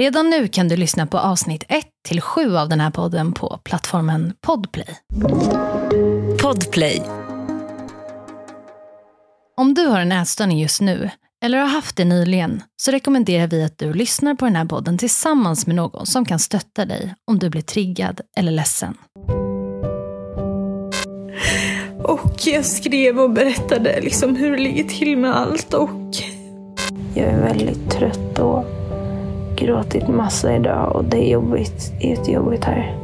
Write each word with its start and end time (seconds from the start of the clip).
Redan 0.00 0.30
nu 0.30 0.48
kan 0.48 0.68
du 0.68 0.76
lyssna 0.76 1.06
på 1.06 1.18
avsnitt 1.18 1.64
1 1.68 1.86
till 2.08 2.20
7 2.20 2.56
av 2.56 2.68
den 2.68 2.80
här 2.80 2.90
podden 2.90 3.32
på 3.32 3.60
plattformen 3.64 4.32
Podplay. 4.40 4.98
Podplay. 6.42 7.02
Om 9.56 9.74
du 9.74 9.86
har 9.86 10.00
en 10.00 10.12
ätstörning 10.12 10.58
just 10.58 10.80
nu, 10.80 11.10
eller 11.44 11.58
har 11.58 11.66
haft 11.66 11.96
det 11.96 12.04
nyligen, 12.04 12.62
så 12.82 12.90
rekommenderar 12.90 13.46
vi 13.46 13.64
att 13.64 13.78
du 13.78 13.92
lyssnar 13.92 14.34
på 14.34 14.44
den 14.44 14.56
här 14.56 14.64
podden 14.64 14.98
tillsammans 14.98 15.66
med 15.66 15.76
någon 15.76 16.06
som 16.06 16.24
kan 16.24 16.38
stötta 16.38 16.84
dig 16.84 17.14
om 17.26 17.38
du 17.38 17.50
blir 17.50 17.62
triggad 17.62 18.20
eller 18.36 18.52
ledsen. 18.52 18.96
Och 22.02 22.46
jag 22.46 22.64
skrev 22.64 23.20
och 23.20 23.30
berättade 23.30 24.00
liksom 24.00 24.36
hur 24.36 24.50
det 24.50 24.62
ligger 24.62 24.84
till 24.84 25.16
med 25.16 25.36
allt 25.36 25.74
och 25.74 26.14
Jag 27.14 27.26
är 27.26 27.40
väldigt 27.40 27.90
trött 27.90 28.38
och 28.38 28.79
gråtit 29.60 30.08
massa 30.08 30.56
idag 30.56 30.96
och 30.96 31.04
det 31.04 31.16
är 31.16 31.32
jobbigt, 31.32 31.92
jättejobbigt 32.00 32.64
här. 32.64 32.96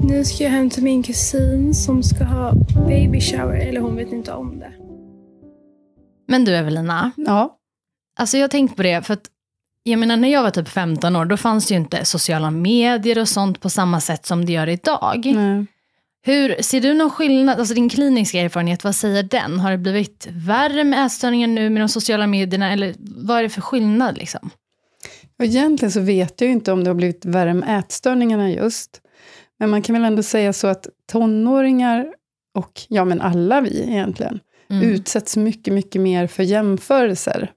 nu 0.00 0.24
ska 0.24 0.44
jag 0.44 0.50
hem 0.50 0.70
till 0.70 0.82
min 0.82 1.02
kusin 1.02 1.74
som 1.74 2.02
ska 2.02 2.24
ha 2.24 2.52
baby 2.86 3.20
shower, 3.20 3.56
eller 3.68 3.80
hon 3.80 3.96
vet 3.96 4.12
inte 4.12 4.32
om 4.32 4.58
det. 4.58 4.72
Men 6.28 6.44
du 6.44 6.56
Evelina, 6.56 7.10
Ja. 7.16 7.56
alltså 8.18 8.36
jag 8.36 8.42
har 8.44 8.48
tänkt 8.48 8.76
på 8.76 8.82
det 8.82 9.06
för 9.06 9.14
att 9.14 9.24
jag 9.82 9.98
menar 9.98 10.16
när 10.16 10.28
jag 10.28 10.42
var 10.42 10.50
typ 10.50 10.68
15 10.68 11.16
år 11.16 11.24
då 11.24 11.36
fanns 11.36 11.66
det 11.66 11.74
ju 11.74 11.80
inte 11.80 12.04
sociala 12.04 12.50
medier 12.50 13.18
och 13.18 13.28
sånt 13.28 13.60
på 13.60 13.70
samma 13.70 14.00
sätt 14.00 14.26
som 14.26 14.44
det 14.46 14.52
gör 14.52 14.68
idag. 14.68 15.32
Nej. 15.34 15.66
Hur, 16.26 16.62
ser 16.62 16.80
du 16.80 16.94
någon 16.94 17.10
skillnad, 17.10 17.58
alltså 17.58 17.74
din 17.74 17.88
kliniska 17.88 18.40
erfarenhet, 18.40 18.84
vad 18.84 18.94
säger 18.94 19.22
den? 19.22 19.60
Har 19.60 19.70
det 19.70 19.78
blivit 19.78 20.28
värre 20.30 20.84
med 20.84 21.06
ätstörningar 21.06 21.48
nu 21.48 21.70
med 21.70 21.82
de 21.82 21.88
sociala 21.88 22.26
medierna 22.26 22.72
eller 22.72 22.94
vad 22.98 23.38
är 23.38 23.42
det 23.42 23.48
för 23.48 23.60
skillnad 23.60 24.18
liksom? 24.18 24.50
Och 25.38 25.44
egentligen 25.44 25.92
så 25.92 26.00
vet 26.00 26.40
jag 26.40 26.48
ju 26.48 26.52
inte 26.52 26.72
om 26.72 26.84
det 26.84 26.90
har 26.90 26.94
blivit 26.94 27.24
värre 27.24 27.54
med 27.54 27.78
ätstörningarna 27.78 28.50
just. 28.50 29.00
Men 29.58 29.70
man 29.70 29.82
kan 29.82 29.92
väl 29.94 30.04
ändå 30.04 30.22
säga 30.22 30.52
så 30.52 30.66
att 30.66 30.88
tonåringar, 31.12 32.06
och 32.56 32.80
ja 32.88 33.04
men 33.04 33.20
alla 33.20 33.60
vi 33.60 33.82
egentligen, 33.82 34.40
Mm. 34.70 34.88
utsätts 34.88 35.36
mycket, 35.36 35.74
mycket 35.74 36.00
mer 36.00 36.26
för 36.26 36.42
jämförelser. 36.42 37.50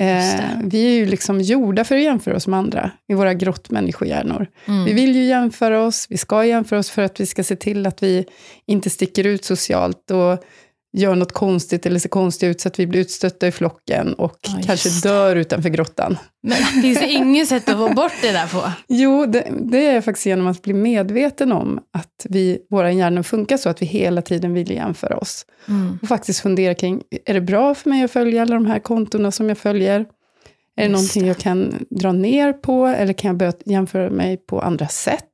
Eh, 0.00 0.40
vi 0.64 0.86
är 0.86 0.90
ju 0.90 1.06
liksom 1.06 1.40
gjorda 1.40 1.84
för 1.84 1.96
att 1.96 2.02
jämföra 2.02 2.36
oss 2.36 2.46
med 2.46 2.58
andra 2.58 2.90
i 3.08 3.14
våra 3.14 3.34
grottmänniskohjärnor. 3.34 4.46
Mm. 4.66 4.84
Vi 4.84 4.92
vill 4.92 5.16
ju 5.16 5.24
jämföra 5.24 5.82
oss, 5.82 6.06
vi 6.10 6.16
ska 6.18 6.44
jämföra 6.44 6.78
oss 6.78 6.90
för 6.90 7.02
att 7.02 7.20
vi 7.20 7.26
ska 7.26 7.44
se 7.44 7.56
till 7.56 7.86
att 7.86 8.02
vi 8.02 8.24
inte 8.66 8.90
sticker 8.90 9.26
ut 9.26 9.44
socialt 9.44 10.10
och 10.10 10.44
gör 10.92 11.14
något 11.14 11.32
konstigt 11.32 11.86
eller 11.86 11.98
ser 11.98 12.08
konstiga 12.08 12.50
ut 12.50 12.60
så 12.60 12.68
att 12.68 12.78
vi 12.78 12.86
blir 12.86 13.00
utstötta 13.00 13.46
i 13.46 13.52
flocken 13.52 14.14
och 14.14 14.38
Ja, 14.42 14.60
kanske 14.66 14.88
dör 15.08 15.36
utanför 15.36 15.68
grottan. 15.68 16.18
Men 16.42 16.56
finns 16.82 16.98
det 16.98 17.08
inget 17.12 17.48
sätt 17.48 17.68
att 17.68 17.76
få 17.76 17.94
bort 17.94 18.12
det 18.22 18.32
där 18.32 18.46
på? 18.46 18.72
Jo, 18.88 19.26
det, 19.26 19.52
det 19.60 19.86
är 19.86 20.00
faktiskt 20.00 20.26
genom 20.26 20.46
att 20.46 20.62
bli 20.62 20.74
medveten 20.74 21.52
om 21.52 21.80
att 21.92 22.26
vi, 22.28 22.58
våra 22.70 22.92
hjärnor 22.92 23.22
funkar 23.22 23.56
så 23.56 23.68
att 23.68 23.82
vi 23.82 23.86
hela 23.86 24.22
tiden 24.22 24.54
vill 24.54 24.70
jämföra 24.70 25.16
oss. 25.16 25.46
Mm. 25.68 25.98
Och 26.02 26.08
faktiskt 26.08 26.40
fundera 26.40 26.74
kring, 26.74 27.02
är 27.24 27.34
det 27.34 27.40
bra 27.40 27.74
för 27.74 27.90
mig 27.90 28.04
att 28.04 28.10
följa 28.10 28.42
alla 28.42 28.54
de 28.54 28.66
här 28.66 28.78
kontona 28.78 29.30
som 29.30 29.48
jag 29.48 29.58
följer? 29.58 30.06
Är 30.76 30.82
det 30.82 30.88
någonting 30.88 31.26
jag 31.26 31.38
kan 31.38 31.86
dra 31.90 32.12
ner 32.12 32.52
på? 32.52 32.86
Eller 32.86 33.12
kan 33.12 33.28
jag 33.28 33.36
börja 33.36 33.52
jämföra 33.64 34.10
mig 34.10 34.36
på 34.36 34.60
andra 34.60 34.88
sätt, 34.88 35.24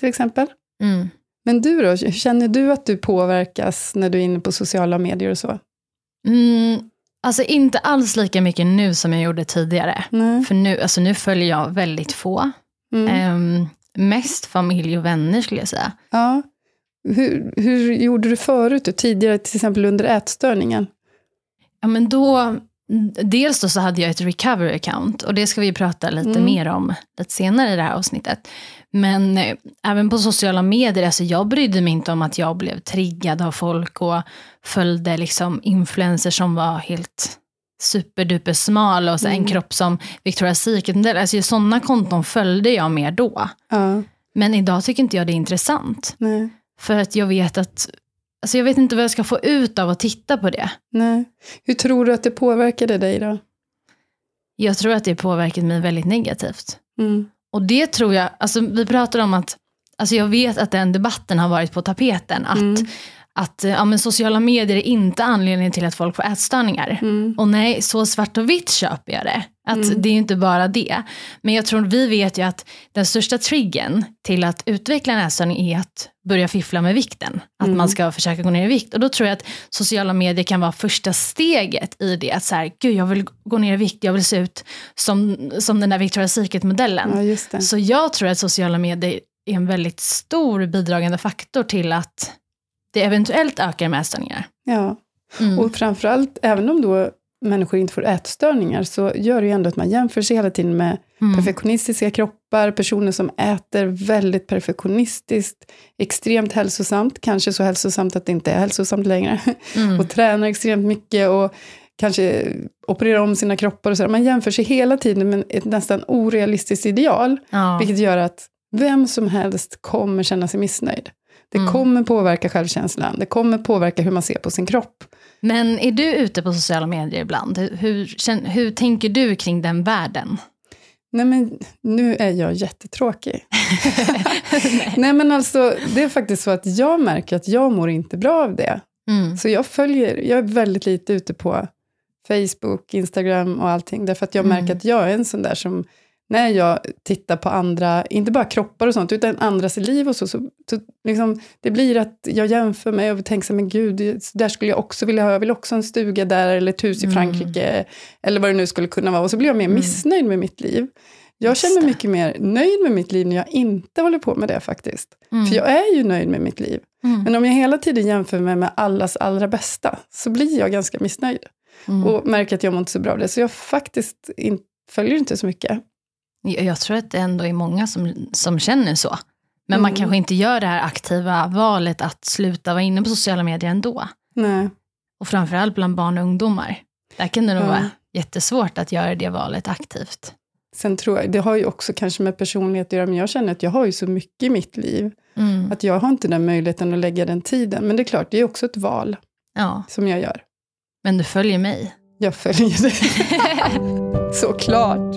till 0.00 0.08
exempel? 0.08 0.46
Mm. 0.82 1.08
Men 1.44 1.60
du 1.60 1.82
då, 1.82 1.88
hur 1.88 2.12
känner 2.12 2.48
du 2.48 2.72
att 2.72 2.86
du 2.86 2.96
påverkas 2.96 3.94
när 3.94 4.10
du 4.10 4.18
är 4.18 4.22
inne 4.22 4.40
på 4.40 4.52
sociala 4.52 4.98
medier 4.98 5.30
och 5.30 5.38
så? 5.38 5.58
Mm. 6.28 6.90
Alltså 7.22 7.42
inte 7.42 7.78
alls 7.78 8.16
lika 8.16 8.40
mycket 8.40 8.66
nu 8.66 8.94
som 8.94 9.12
jag 9.12 9.22
gjorde 9.22 9.44
tidigare. 9.44 10.04
Nej. 10.10 10.44
För 10.44 10.54
nu, 10.54 10.80
alltså 10.80 11.00
nu 11.00 11.14
följer 11.14 11.48
jag 11.48 11.70
väldigt 11.74 12.12
få. 12.12 12.50
Mm. 12.94 13.08
Ehm, 13.08 13.68
mest 13.94 14.46
familj 14.46 14.98
och 14.98 15.04
vänner 15.04 15.42
skulle 15.42 15.60
jag 15.60 15.68
säga. 15.68 15.92
Ja. 16.10 16.42
Hur, 17.08 17.52
hur 17.56 17.92
gjorde 17.92 18.28
du 18.28 18.36
förut, 18.36 18.96
tidigare, 18.96 19.38
till 19.38 19.56
exempel 19.56 19.84
under 19.84 20.04
ätstörningen? 20.04 20.86
Ja, 21.80 21.88
men 21.88 22.08
då, 22.08 22.56
dels 23.22 23.60
då 23.60 23.68
så 23.68 23.80
hade 23.80 24.00
jag 24.00 24.10
ett 24.10 24.20
recovery 24.20 24.74
account 24.74 25.22
och 25.22 25.34
det 25.34 25.46
ska 25.46 25.60
vi 25.60 25.72
prata 25.72 26.10
lite 26.10 26.30
Mm. 26.30 26.44
mer 26.44 26.68
om 26.68 26.94
lite 27.18 27.32
senare 27.32 27.72
i 27.72 27.76
det 27.76 27.82
här 27.82 27.94
avsnittet. 27.94 28.48
Men 28.96 29.38
eh, 29.38 29.56
även 29.82 30.10
på 30.10 30.18
sociala 30.18 30.62
medier, 30.62 31.04
alltså 31.06 31.24
jag 31.24 31.48
brydde 31.48 31.80
mig 31.80 31.92
inte 31.92 32.12
om 32.12 32.22
att 32.22 32.38
jag 32.38 32.56
blev 32.56 32.78
triggad 32.80 33.42
av 33.42 33.52
folk 33.52 34.00
och 34.00 34.22
följde 34.64 35.16
liksom 35.16 35.60
influencers 35.62 36.36
som 36.36 36.54
var 36.54 36.78
helt 36.78 37.38
superduper 37.82 38.52
smal 38.52 39.08
och 39.08 39.20
så 39.20 39.26
en 39.28 39.32
Mm. 39.34 39.46
kropp 39.46 39.72
som 39.72 39.98
Victoria's 40.24 40.54
Secret-modell. 40.54 41.16
Alltså 41.16 41.42
sådana 41.42 41.80
konton 41.80 42.24
följde 42.24 42.70
jag 42.70 42.90
mer 42.90 43.10
då. 43.10 43.48
Ja, 43.70 44.02
Men 44.34 44.54
idag 44.54 44.84
tycker 44.84 45.02
inte 45.02 45.16
jag 45.16 45.26
det 45.26 45.32
är 45.32 45.34
intressant. 45.34 46.14
nej. 46.18 46.48
För 46.80 46.94
att 46.98 47.16
jag 47.16 47.26
vet 47.26 47.58
att, 47.58 47.90
alltså 48.42 48.58
jag 48.58 48.64
vet 48.64 48.78
inte 48.78 48.96
vad 48.96 49.04
jag 49.04 49.10
ska 49.10 49.24
få 49.24 49.38
ut 49.42 49.78
av 49.78 49.90
att 49.90 49.98
titta 50.00 50.36
på 50.36 50.50
det. 50.50 50.70
Nej. 50.92 51.24
Hur 51.64 51.74
tror 51.74 52.04
du 52.04 52.12
att 52.14 52.22
det 52.22 52.30
påverkade 52.30 52.98
dig 52.98 53.18
då? 53.18 53.38
Jag 54.56 54.78
tror 54.78 54.92
att 54.92 55.04
det 55.04 55.14
påverkat 55.14 55.64
mig 55.64 55.80
väldigt 55.80 56.04
negativt. 56.04 56.78
Mm. 56.98 57.28
Och 57.54 57.62
det 57.62 57.86
tror 57.86 58.14
jag, 58.14 58.30
alltså 58.40 58.60
vi 58.60 58.86
pratar 58.86 59.18
om 59.18 59.34
att, 59.34 59.56
alltså 59.98 60.14
jag 60.14 60.28
vet 60.28 60.58
att 60.58 60.70
den 60.70 60.92
debatten 60.92 61.38
har 61.38 61.48
varit 61.48 61.72
på 61.72 61.82
tapeten, 61.82 62.46
att, 62.46 62.58
Mm 62.58 62.86
att 63.38 63.64
eh, 63.64 63.70
ja, 63.70 63.84
men 63.84 63.98
sociala 63.98 64.40
medier 64.40 64.76
är 64.76 64.80
inte 64.86 65.24
anledningen 65.24 65.72
till 65.72 65.84
att 65.84 65.94
folk 65.94 66.16
får 66.16 66.24
ätstörningar. 66.24 66.98
Mm. 67.02 67.34
Och 67.38 67.48
nej, 67.48 67.82
så 67.82 68.06
svart 68.06 68.36
och 68.38 68.50
vitt 68.50 68.70
köper 68.70 69.12
jag 69.12 69.24
det. 69.24 69.44
Att 69.68 69.76
Mm. 69.76 70.02
det 70.02 70.08
är 70.08 70.12
inte 70.12 70.36
bara 70.36 70.68
det. 70.68 71.02
Men 71.42 71.54
jag 71.54 71.66
tror, 71.66 71.80
vi 71.80 72.06
vet 72.06 72.38
ju 72.38 72.42
att 72.42 72.66
den 72.92 73.06
största 73.06 73.38
triggen 73.38 74.04
till 74.24 74.44
att 74.44 74.62
utveckla 74.66 75.12
en 75.12 75.18
ätstörning 75.26 75.70
är 75.70 75.78
att 75.78 76.08
börja 76.28 76.48
fiffla 76.48 76.82
med 76.82 76.94
vikten. 76.94 77.40
Att 77.58 77.66
Mm. 77.66 77.78
man 77.78 77.88
ska 77.88 78.12
försöka 78.12 78.42
gå 78.42 78.50
ner 78.50 78.64
i 78.64 78.68
vikt. 78.68 78.94
Och 78.94 79.00
då 79.00 79.08
tror 79.08 79.28
jag 79.28 79.36
att 79.36 79.44
sociala 79.70 80.12
medier 80.12 80.44
kan 80.44 80.60
vara 80.60 80.72
första 80.72 81.12
steget 81.12 82.02
i 82.02 82.16
det. 82.16 82.32
Att 82.32 82.44
så 82.44 82.54
här, 82.54 82.70
gud 82.80 82.94
jag 82.94 83.06
vill 83.06 83.24
gå 83.44 83.58
ner 83.58 83.74
i 83.74 83.76
vikt, 83.76 84.04
jag 84.04 84.12
vill 84.12 84.24
se 84.24 84.36
ut 84.36 84.64
som, 84.94 85.50
som 85.58 85.80
den 85.80 85.90
där 85.90 85.98
Victoria's 85.98 86.26
Secret-modellen. 86.26 87.36
Ja. 87.52 87.60
Så 87.60 87.78
jag 87.78 88.12
tror 88.12 88.28
att 88.28 88.38
sociala 88.38 88.78
medier 88.78 89.20
är 89.46 89.54
en 89.54 89.66
väldigt 89.66 90.00
stor 90.00 90.66
bidragande 90.66 91.18
faktor 91.18 91.62
till 91.62 91.92
att 91.92 92.30
det 92.94 93.02
eventuellt 93.02 93.60
ökar 93.60 93.88
med 93.88 94.00
ätstörningar. 94.00 94.46
Ja. 94.64 94.96
Mm. 95.40 95.58
Och 95.58 95.74
framförallt, 95.76 96.38
även 96.42 96.70
om 96.70 96.82
då 96.82 97.10
människor 97.44 97.80
inte 97.80 97.92
får 97.94 98.04
ätstörningar, 98.06 98.82
så 98.82 99.12
gör 99.14 99.40
det 99.40 99.46
ju 99.46 99.52
ändå 99.52 99.68
att 99.68 99.76
man 99.76 99.90
jämför 99.90 100.22
sig 100.22 100.36
hela 100.36 100.50
tiden 100.50 100.76
med 100.76 100.96
Mm. 101.20 101.36
perfektionistiska 101.36 102.10
kroppar, 102.10 102.70
personer 102.70 103.12
som 103.12 103.30
äter 103.38 103.84
väldigt 104.06 104.46
perfektionistiskt, 104.46 105.70
extremt 105.98 106.52
hälsosamt, 106.52 107.20
kanske 107.20 107.52
så 107.52 107.62
hälsosamt 107.62 108.16
att 108.16 108.26
det 108.26 108.32
inte 108.32 108.52
är 108.52 108.58
hälsosamt 108.58 109.06
längre, 109.06 109.40
Mm. 109.76 110.00
och 110.00 110.08
tränar 110.08 110.46
extremt 110.48 110.84
mycket 110.86 111.28
och 111.28 111.54
kanske 111.96 112.46
opererar 112.88 113.18
om 113.20 113.36
sina 113.36 113.56
kroppar 113.56 113.90
och 113.90 113.96
så. 113.96 114.08
Man 114.08 114.24
jämför 114.24 114.50
sig 114.50 114.64
hela 114.64 114.96
tiden 114.96 115.30
med 115.30 115.44
ett 115.48 115.64
nästan 115.64 116.04
orealistiskt 116.08 116.86
ideal, 116.86 117.36
Ja. 117.50 117.76
vilket 117.78 117.98
gör 117.98 118.16
att 118.16 118.46
vem 118.76 119.06
som 119.06 119.28
helst 119.28 119.78
kommer 119.80 120.22
känna 120.22 120.48
sig 120.48 120.60
missnöjd. 120.60 121.10
Det 121.54 121.58
Mm. 121.58 121.72
kommer 121.72 122.02
påverka 122.02 122.48
självkänslan, 122.48 123.16
det 123.18 123.26
kommer 123.26 123.58
påverka 123.58 124.02
hur 124.02 124.10
man 124.10 124.22
ser 124.22 124.38
på 124.38 124.50
sin 124.50 124.66
kropp. 124.66 125.04
Men 125.40 125.78
är 125.78 125.92
du 125.92 126.14
ute 126.14 126.42
på 126.42 126.52
sociala 126.52 126.86
medier 126.86 127.20
ibland? 127.22 127.58
Hur, 127.58 128.48
hur, 128.48 128.70
tänker 128.70 129.08
du 129.08 129.36
kring 129.36 129.62
den 129.62 129.84
världen? 129.84 130.36
Nej 131.12 131.26
men 131.26 131.58
nu 131.82 132.16
är 132.18 132.30
jag 132.30 132.52
jättetråkig. 132.52 133.44
Nej 134.96 135.12
men 135.12 135.32
alltså, 135.32 135.74
det 135.94 136.02
är 136.02 136.08
faktiskt 136.08 136.42
så 136.42 136.50
att 136.50 136.66
jag 136.66 137.00
märker 137.00 137.36
att 137.36 137.48
jag 137.48 137.72
mår 137.72 137.90
inte 137.90 138.16
bra 138.16 138.44
av 138.44 138.56
det. 138.56 138.80
Mm. 139.10 139.36
Så 139.36 139.48
jag 139.48 139.66
följer, 139.66 140.16
jag 140.16 140.38
är 140.38 140.42
väldigt 140.42 140.86
lite 140.86 141.12
ute 141.12 141.34
på 141.34 141.66
Facebook, 142.28 142.94
Instagram 142.94 143.60
och 143.60 143.68
allting. 143.70 144.04
Därför 144.06 144.24
att 144.24 144.34
jag 144.34 144.44
Mm. 144.44 144.58
märker 144.58 144.76
att 144.76 144.84
jag 144.84 145.10
är 145.10 145.14
en 145.14 145.24
sån 145.24 145.42
där 145.42 145.54
som, 145.54 145.84
när 146.28 146.48
jag 146.48 146.78
tittar 147.02 147.36
på 147.36 147.48
andra, 147.48 148.06
inte 148.06 148.32
bara 148.32 148.44
kroppar 148.44 148.86
och 148.86 148.94
sånt, 148.94 149.12
utan 149.12 149.38
andras 149.38 149.76
liv 149.76 150.08
och 150.08 150.16
så, 150.16 150.26
så, 150.26 150.38
så 150.70 150.78
liksom, 151.04 151.40
det 151.60 151.70
blir 151.70 151.96
att 151.96 152.18
jag 152.22 152.46
jämför 152.46 152.92
mig 152.92 153.12
och 153.12 153.24
tänker 153.24 153.46
så 153.46 153.54
men 153.54 153.68
gud, 153.68 154.20
där 154.34 154.48
skulle 154.48 154.70
jag 154.70 154.78
också 154.78 155.06
vilja 155.06 155.22
ha, 155.24 155.32
jag 155.32 155.40
vill 155.40 155.50
också 155.50 155.74
ha 155.74 155.76
en 155.76 155.82
stuga 155.82 156.24
där, 156.24 156.56
eller 156.56 156.72
ett 156.72 156.84
hus 156.84 157.02
i 157.02 157.06
Mm. 157.06 157.14
Frankrike, 157.14 157.84
eller 158.22 158.40
vad 158.40 158.50
det 158.50 158.54
nu 158.54 158.66
skulle 158.66 158.88
kunna 158.88 159.10
vara. 159.10 159.22
Och 159.22 159.30
så 159.30 159.36
blir 159.36 159.46
jag 159.48 159.56
mer 159.56 159.64
Mm. 159.64 159.74
missnöjd 159.74 160.24
med 160.24 160.38
mitt 160.38 160.60
liv. 160.60 160.86
Jag 161.38 161.56
känner 161.56 161.74
mig 161.80 161.84
mycket 161.86 162.10
mer 162.10 162.36
nöjd 162.40 162.82
med 162.82 162.92
mitt 162.92 163.12
liv 163.12 163.26
när 163.26 163.36
jag 163.36 163.48
inte 163.48 164.02
håller 164.02 164.18
på 164.18 164.34
med 164.34 164.48
det 164.48 164.60
faktiskt. 164.60 165.08
Mm. 165.32 165.46
För 165.46 165.56
jag 165.56 165.70
är 165.70 165.96
ju 165.96 166.04
nöjd 166.04 166.28
med 166.28 166.40
mitt 166.40 166.60
liv. 166.60 166.80
Mm. 167.04 167.22
Men 167.22 167.34
om 167.34 167.44
jag 167.44 167.52
hela 167.52 167.78
tiden 167.78 168.06
jämför 168.06 168.38
mig 168.40 168.56
med 168.56 168.70
allas 168.76 169.16
allra 169.16 169.48
bästa, 169.48 169.98
så 170.10 170.30
blir 170.30 170.58
jag 170.58 170.72
ganska 170.72 170.98
missnöjd. 171.00 171.38
Mm. 171.88 172.06
Och 172.06 172.26
märker 172.26 172.56
att 172.56 172.62
jag 172.62 172.72
mår 172.72 172.78
inte 172.80 172.92
så 172.92 172.98
bra 172.98 173.12
av 173.12 173.18
det. 173.18 173.28
Så 173.28 173.40
jag 173.40 173.50
faktiskt 173.50 174.30
in, 174.36 174.58
följer 174.90 175.16
inte 175.18 175.36
så 175.36 175.46
mycket. 175.46 175.80
Jag, 176.46 176.80
tror 176.80 176.96
att 176.96 177.10
det 177.10 177.18
ändå 177.18 177.44
är 177.46 177.52
många 177.52 177.86
som, 177.86 178.26
som 178.32 178.58
känner 178.58 178.94
så. 178.94 179.18
Men 179.68 179.80
man 179.82 179.90
Mm. 179.90 179.98
kanske 179.98 180.16
inte 180.16 180.34
gör 180.34 180.60
det 180.60 180.66
här 180.66 180.82
aktiva 180.82 181.46
valet 181.46 182.00
att 182.00 182.24
sluta 182.24 182.72
vara 182.72 182.82
inne 182.82 183.02
på 183.02 183.08
sociala 183.08 183.42
medier 183.42 183.70
ändå. 183.70 184.08
Nej. 184.34 184.68
Och 185.20 185.28
framförallt 185.28 185.74
bland 185.74 185.94
barn 185.94 186.18
och 186.18 186.24
ungdomar. 186.24 186.78
Där 187.16 187.28
kan 187.28 187.46
det 187.46 187.54
nog 187.54 187.62
Ja. 187.64 187.68
vara 187.68 187.90
jättesvårt 188.12 188.78
att 188.78 188.92
göra 188.92 189.14
det 189.14 189.28
valet 189.28 189.68
aktivt. 189.68 190.34
Sen 190.76 190.96
tror 190.96 191.18
jag, 191.18 191.30
det 191.30 191.38
har 191.38 191.56
ju 191.56 191.64
också 191.64 191.92
kanske 191.96 192.22
med 192.22 192.38
personlighet 192.38 192.86
att 192.86 192.92
göra, 192.92 193.06
men 193.06 193.14
jag 193.16 193.28
känner 193.28 193.52
att 193.52 193.62
jag 193.62 193.70
har 193.70 193.84
ju 193.86 193.92
så 193.92 194.06
mycket 194.06 194.42
i 194.42 194.50
mitt 194.50 194.76
liv. 194.76 195.10
Mm. 195.36 195.72
Att 195.72 195.82
jag 195.82 195.98
har 196.00 196.08
inte 196.08 196.28
den 196.28 196.46
möjligheten 196.46 196.92
att 196.92 196.98
lägga 196.98 197.26
den 197.26 197.40
tiden. 197.42 197.86
Men 197.86 197.96
det 197.96 198.02
är 198.02 198.04
klart, 198.04 198.30
det 198.30 198.38
är 198.40 198.44
också 198.44 198.66
ett 198.66 198.76
val 198.76 199.16
Ja, 199.54 199.82
som 199.88 200.08
jag 200.08 200.20
gör. 200.20 200.42
men 201.04 201.18
du 201.18 201.24
följer 201.24 201.58
mig. 201.58 201.94
Jag 202.18 202.34
följer 202.34 202.82
det. 202.82 204.34
Såklart. 204.34 205.16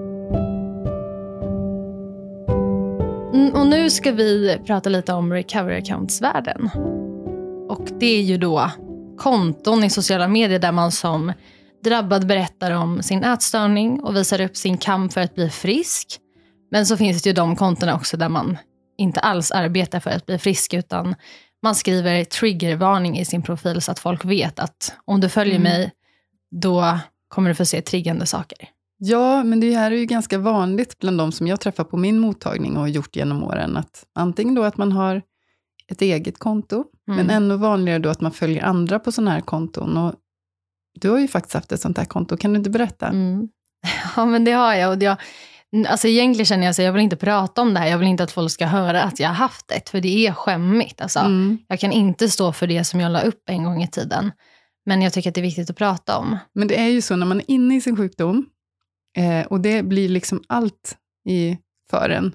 Och 3.49 3.67
nu 3.67 3.89
ska 3.89 4.11
vi 4.11 4.57
prata 4.65 4.89
lite 4.89 5.13
om 5.13 5.33
recovery 5.33 5.77
accounts-världen. 5.77 6.69
Och 7.69 7.87
det 7.99 8.05
är 8.05 8.21
ju 8.21 8.37
då 8.37 8.71
konton 9.17 9.83
i 9.83 9.89
sociala 9.89 10.27
medier 10.27 10.59
där 10.59 10.71
man 10.71 10.91
som 10.91 11.33
drabbad 11.83 12.27
berättar 12.27 12.71
om 12.71 13.03
sin 13.03 13.23
ätstörning 13.23 14.01
och 14.01 14.15
visar 14.15 14.41
upp 14.41 14.57
sin 14.57 14.77
kamp 14.77 15.13
för 15.13 15.21
att 15.21 15.35
bli 15.35 15.49
frisk. 15.49 16.19
Men 16.71 16.85
så 16.85 16.97
finns 16.97 17.21
det 17.21 17.29
ju 17.29 17.33
de 17.33 17.55
kontona 17.55 17.95
också 17.95 18.17
där 18.17 18.29
man 18.29 18.57
inte 18.97 19.19
alls 19.19 19.51
arbetar 19.51 19.99
för 19.99 20.09
att 20.09 20.25
bli 20.25 20.37
frisk 20.37 20.73
utan 20.73 21.15
man 21.63 21.75
skriver 21.75 22.23
triggervarning 22.23 23.19
i 23.19 23.25
sin 23.25 23.41
profil 23.41 23.81
så 23.81 23.91
att 23.91 23.99
folk 23.99 24.25
vet 24.25 24.59
att 24.59 24.93
om 25.05 25.21
du 25.21 25.29
följer 25.29 25.55
Mm. 25.55 25.63
mig 25.71 25.91
då 26.51 26.99
kommer 27.27 27.49
du 27.49 27.55
få 27.55 27.65
se 27.65 27.81
triggande 27.81 28.25
saker. 28.25 28.69
Ja, 29.03 29.43
men 29.43 29.59
det 29.59 29.75
här 29.75 29.91
är 29.91 29.95
ju 29.95 30.05
ganska 30.05 30.37
vanligt 30.37 30.99
bland 30.99 31.17
de 31.17 31.31
som 31.31 31.47
jag 31.47 31.59
träffar 31.59 31.83
på 31.83 31.97
min 31.97 32.19
mottagning 32.19 32.73
och 32.75 32.81
har 32.81 32.87
gjort 32.87 33.15
genom 33.15 33.43
åren. 33.43 33.77
Att 33.77 34.05
antingen 34.15 34.55
då 34.55 34.63
att 34.63 34.77
man 34.77 34.91
har 34.91 35.21
ett 35.87 36.01
eget 36.01 36.39
konto, 36.39 36.83
Mm. 37.07 37.17
men 37.17 37.29
ännu 37.35 37.57
vanligare 37.57 37.99
då 37.99 38.09
att 38.09 38.21
man 38.21 38.31
följer 38.31 38.63
andra 38.63 38.99
på 38.99 39.11
sådana 39.11 39.31
här 39.31 39.41
konton. 39.41 39.97
Och 39.97 40.13
du 41.01 41.09
har 41.09 41.19
ju 41.19 41.27
faktiskt 41.27 41.53
haft 41.53 41.71
ett 41.71 41.81
sånt 41.81 41.97
här 41.97 42.05
konto, 42.05 42.37
kan 42.37 42.53
du 42.53 42.57
inte 42.57 42.69
berätta? 42.69 43.07
Mm. 43.07 43.47
Ja, 44.15 44.25
men 44.25 44.43
det 44.45 44.51
har 44.51 44.73
jag. 44.73 44.97
Och 44.97 45.03
jag 45.03 45.17
alltså 45.87 46.07
egentligen 46.07 46.45
känner 46.45 46.63
jag 46.63 46.71
att 46.71 46.77
jag 46.77 46.93
vill 46.93 47.01
inte 47.01 47.15
prata 47.15 47.61
om 47.61 47.73
det 47.73 47.79
här. 47.79 47.87
Jag 47.87 47.97
vill 47.97 48.07
inte 48.07 48.23
att 48.23 48.31
folk 48.31 48.51
ska 48.51 48.65
höra 48.65 49.03
att 49.03 49.19
jag 49.19 49.27
har 49.27 49.35
haft 49.35 49.71
ett, 49.71 49.89
för 49.89 50.01
det 50.01 50.27
är 50.27 50.31
skämmigt. 50.33 51.01
Alltså, 51.01 51.19
Mm. 51.19 51.57
Jag 51.67 51.79
kan 51.79 51.91
inte 51.91 52.29
stå 52.29 52.51
för 52.53 52.67
det 52.67 52.83
som 52.83 52.99
jag 52.99 53.11
la 53.11 53.21
upp 53.21 53.43
en 53.49 53.63
gång 53.63 53.83
i 53.83 53.87
tiden. 53.87 54.31
Men 54.85 55.01
jag 55.01 55.13
tycker 55.13 55.29
att 55.29 55.35
det 55.35 55.41
är 55.41 55.43
viktigt 55.43 55.69
att 55.69 55.77
prata 55.77 56.17
om. 56.17 56.37
Men 56.53 56.67
det 56.67 56.79
är 56.79 56.87
ju 56.87 57.01
så 57.01 57.15
när 57.15 57.25
man 57.25 57.37
är 57.39 57.51
inne 57.51 57.75
i 57.75 57.81
sin 57.81 57.97
sjukdom, 57.97 58.45
eh, 59.17 59.45
och 59.47 59.59
det 59.61 59.83
blir 59.83 60.09
liksom 60.09 60.43
allt 60.47 60.97
i, 61.25 61.57
för 61.89 62.09
en, 62.09 62.25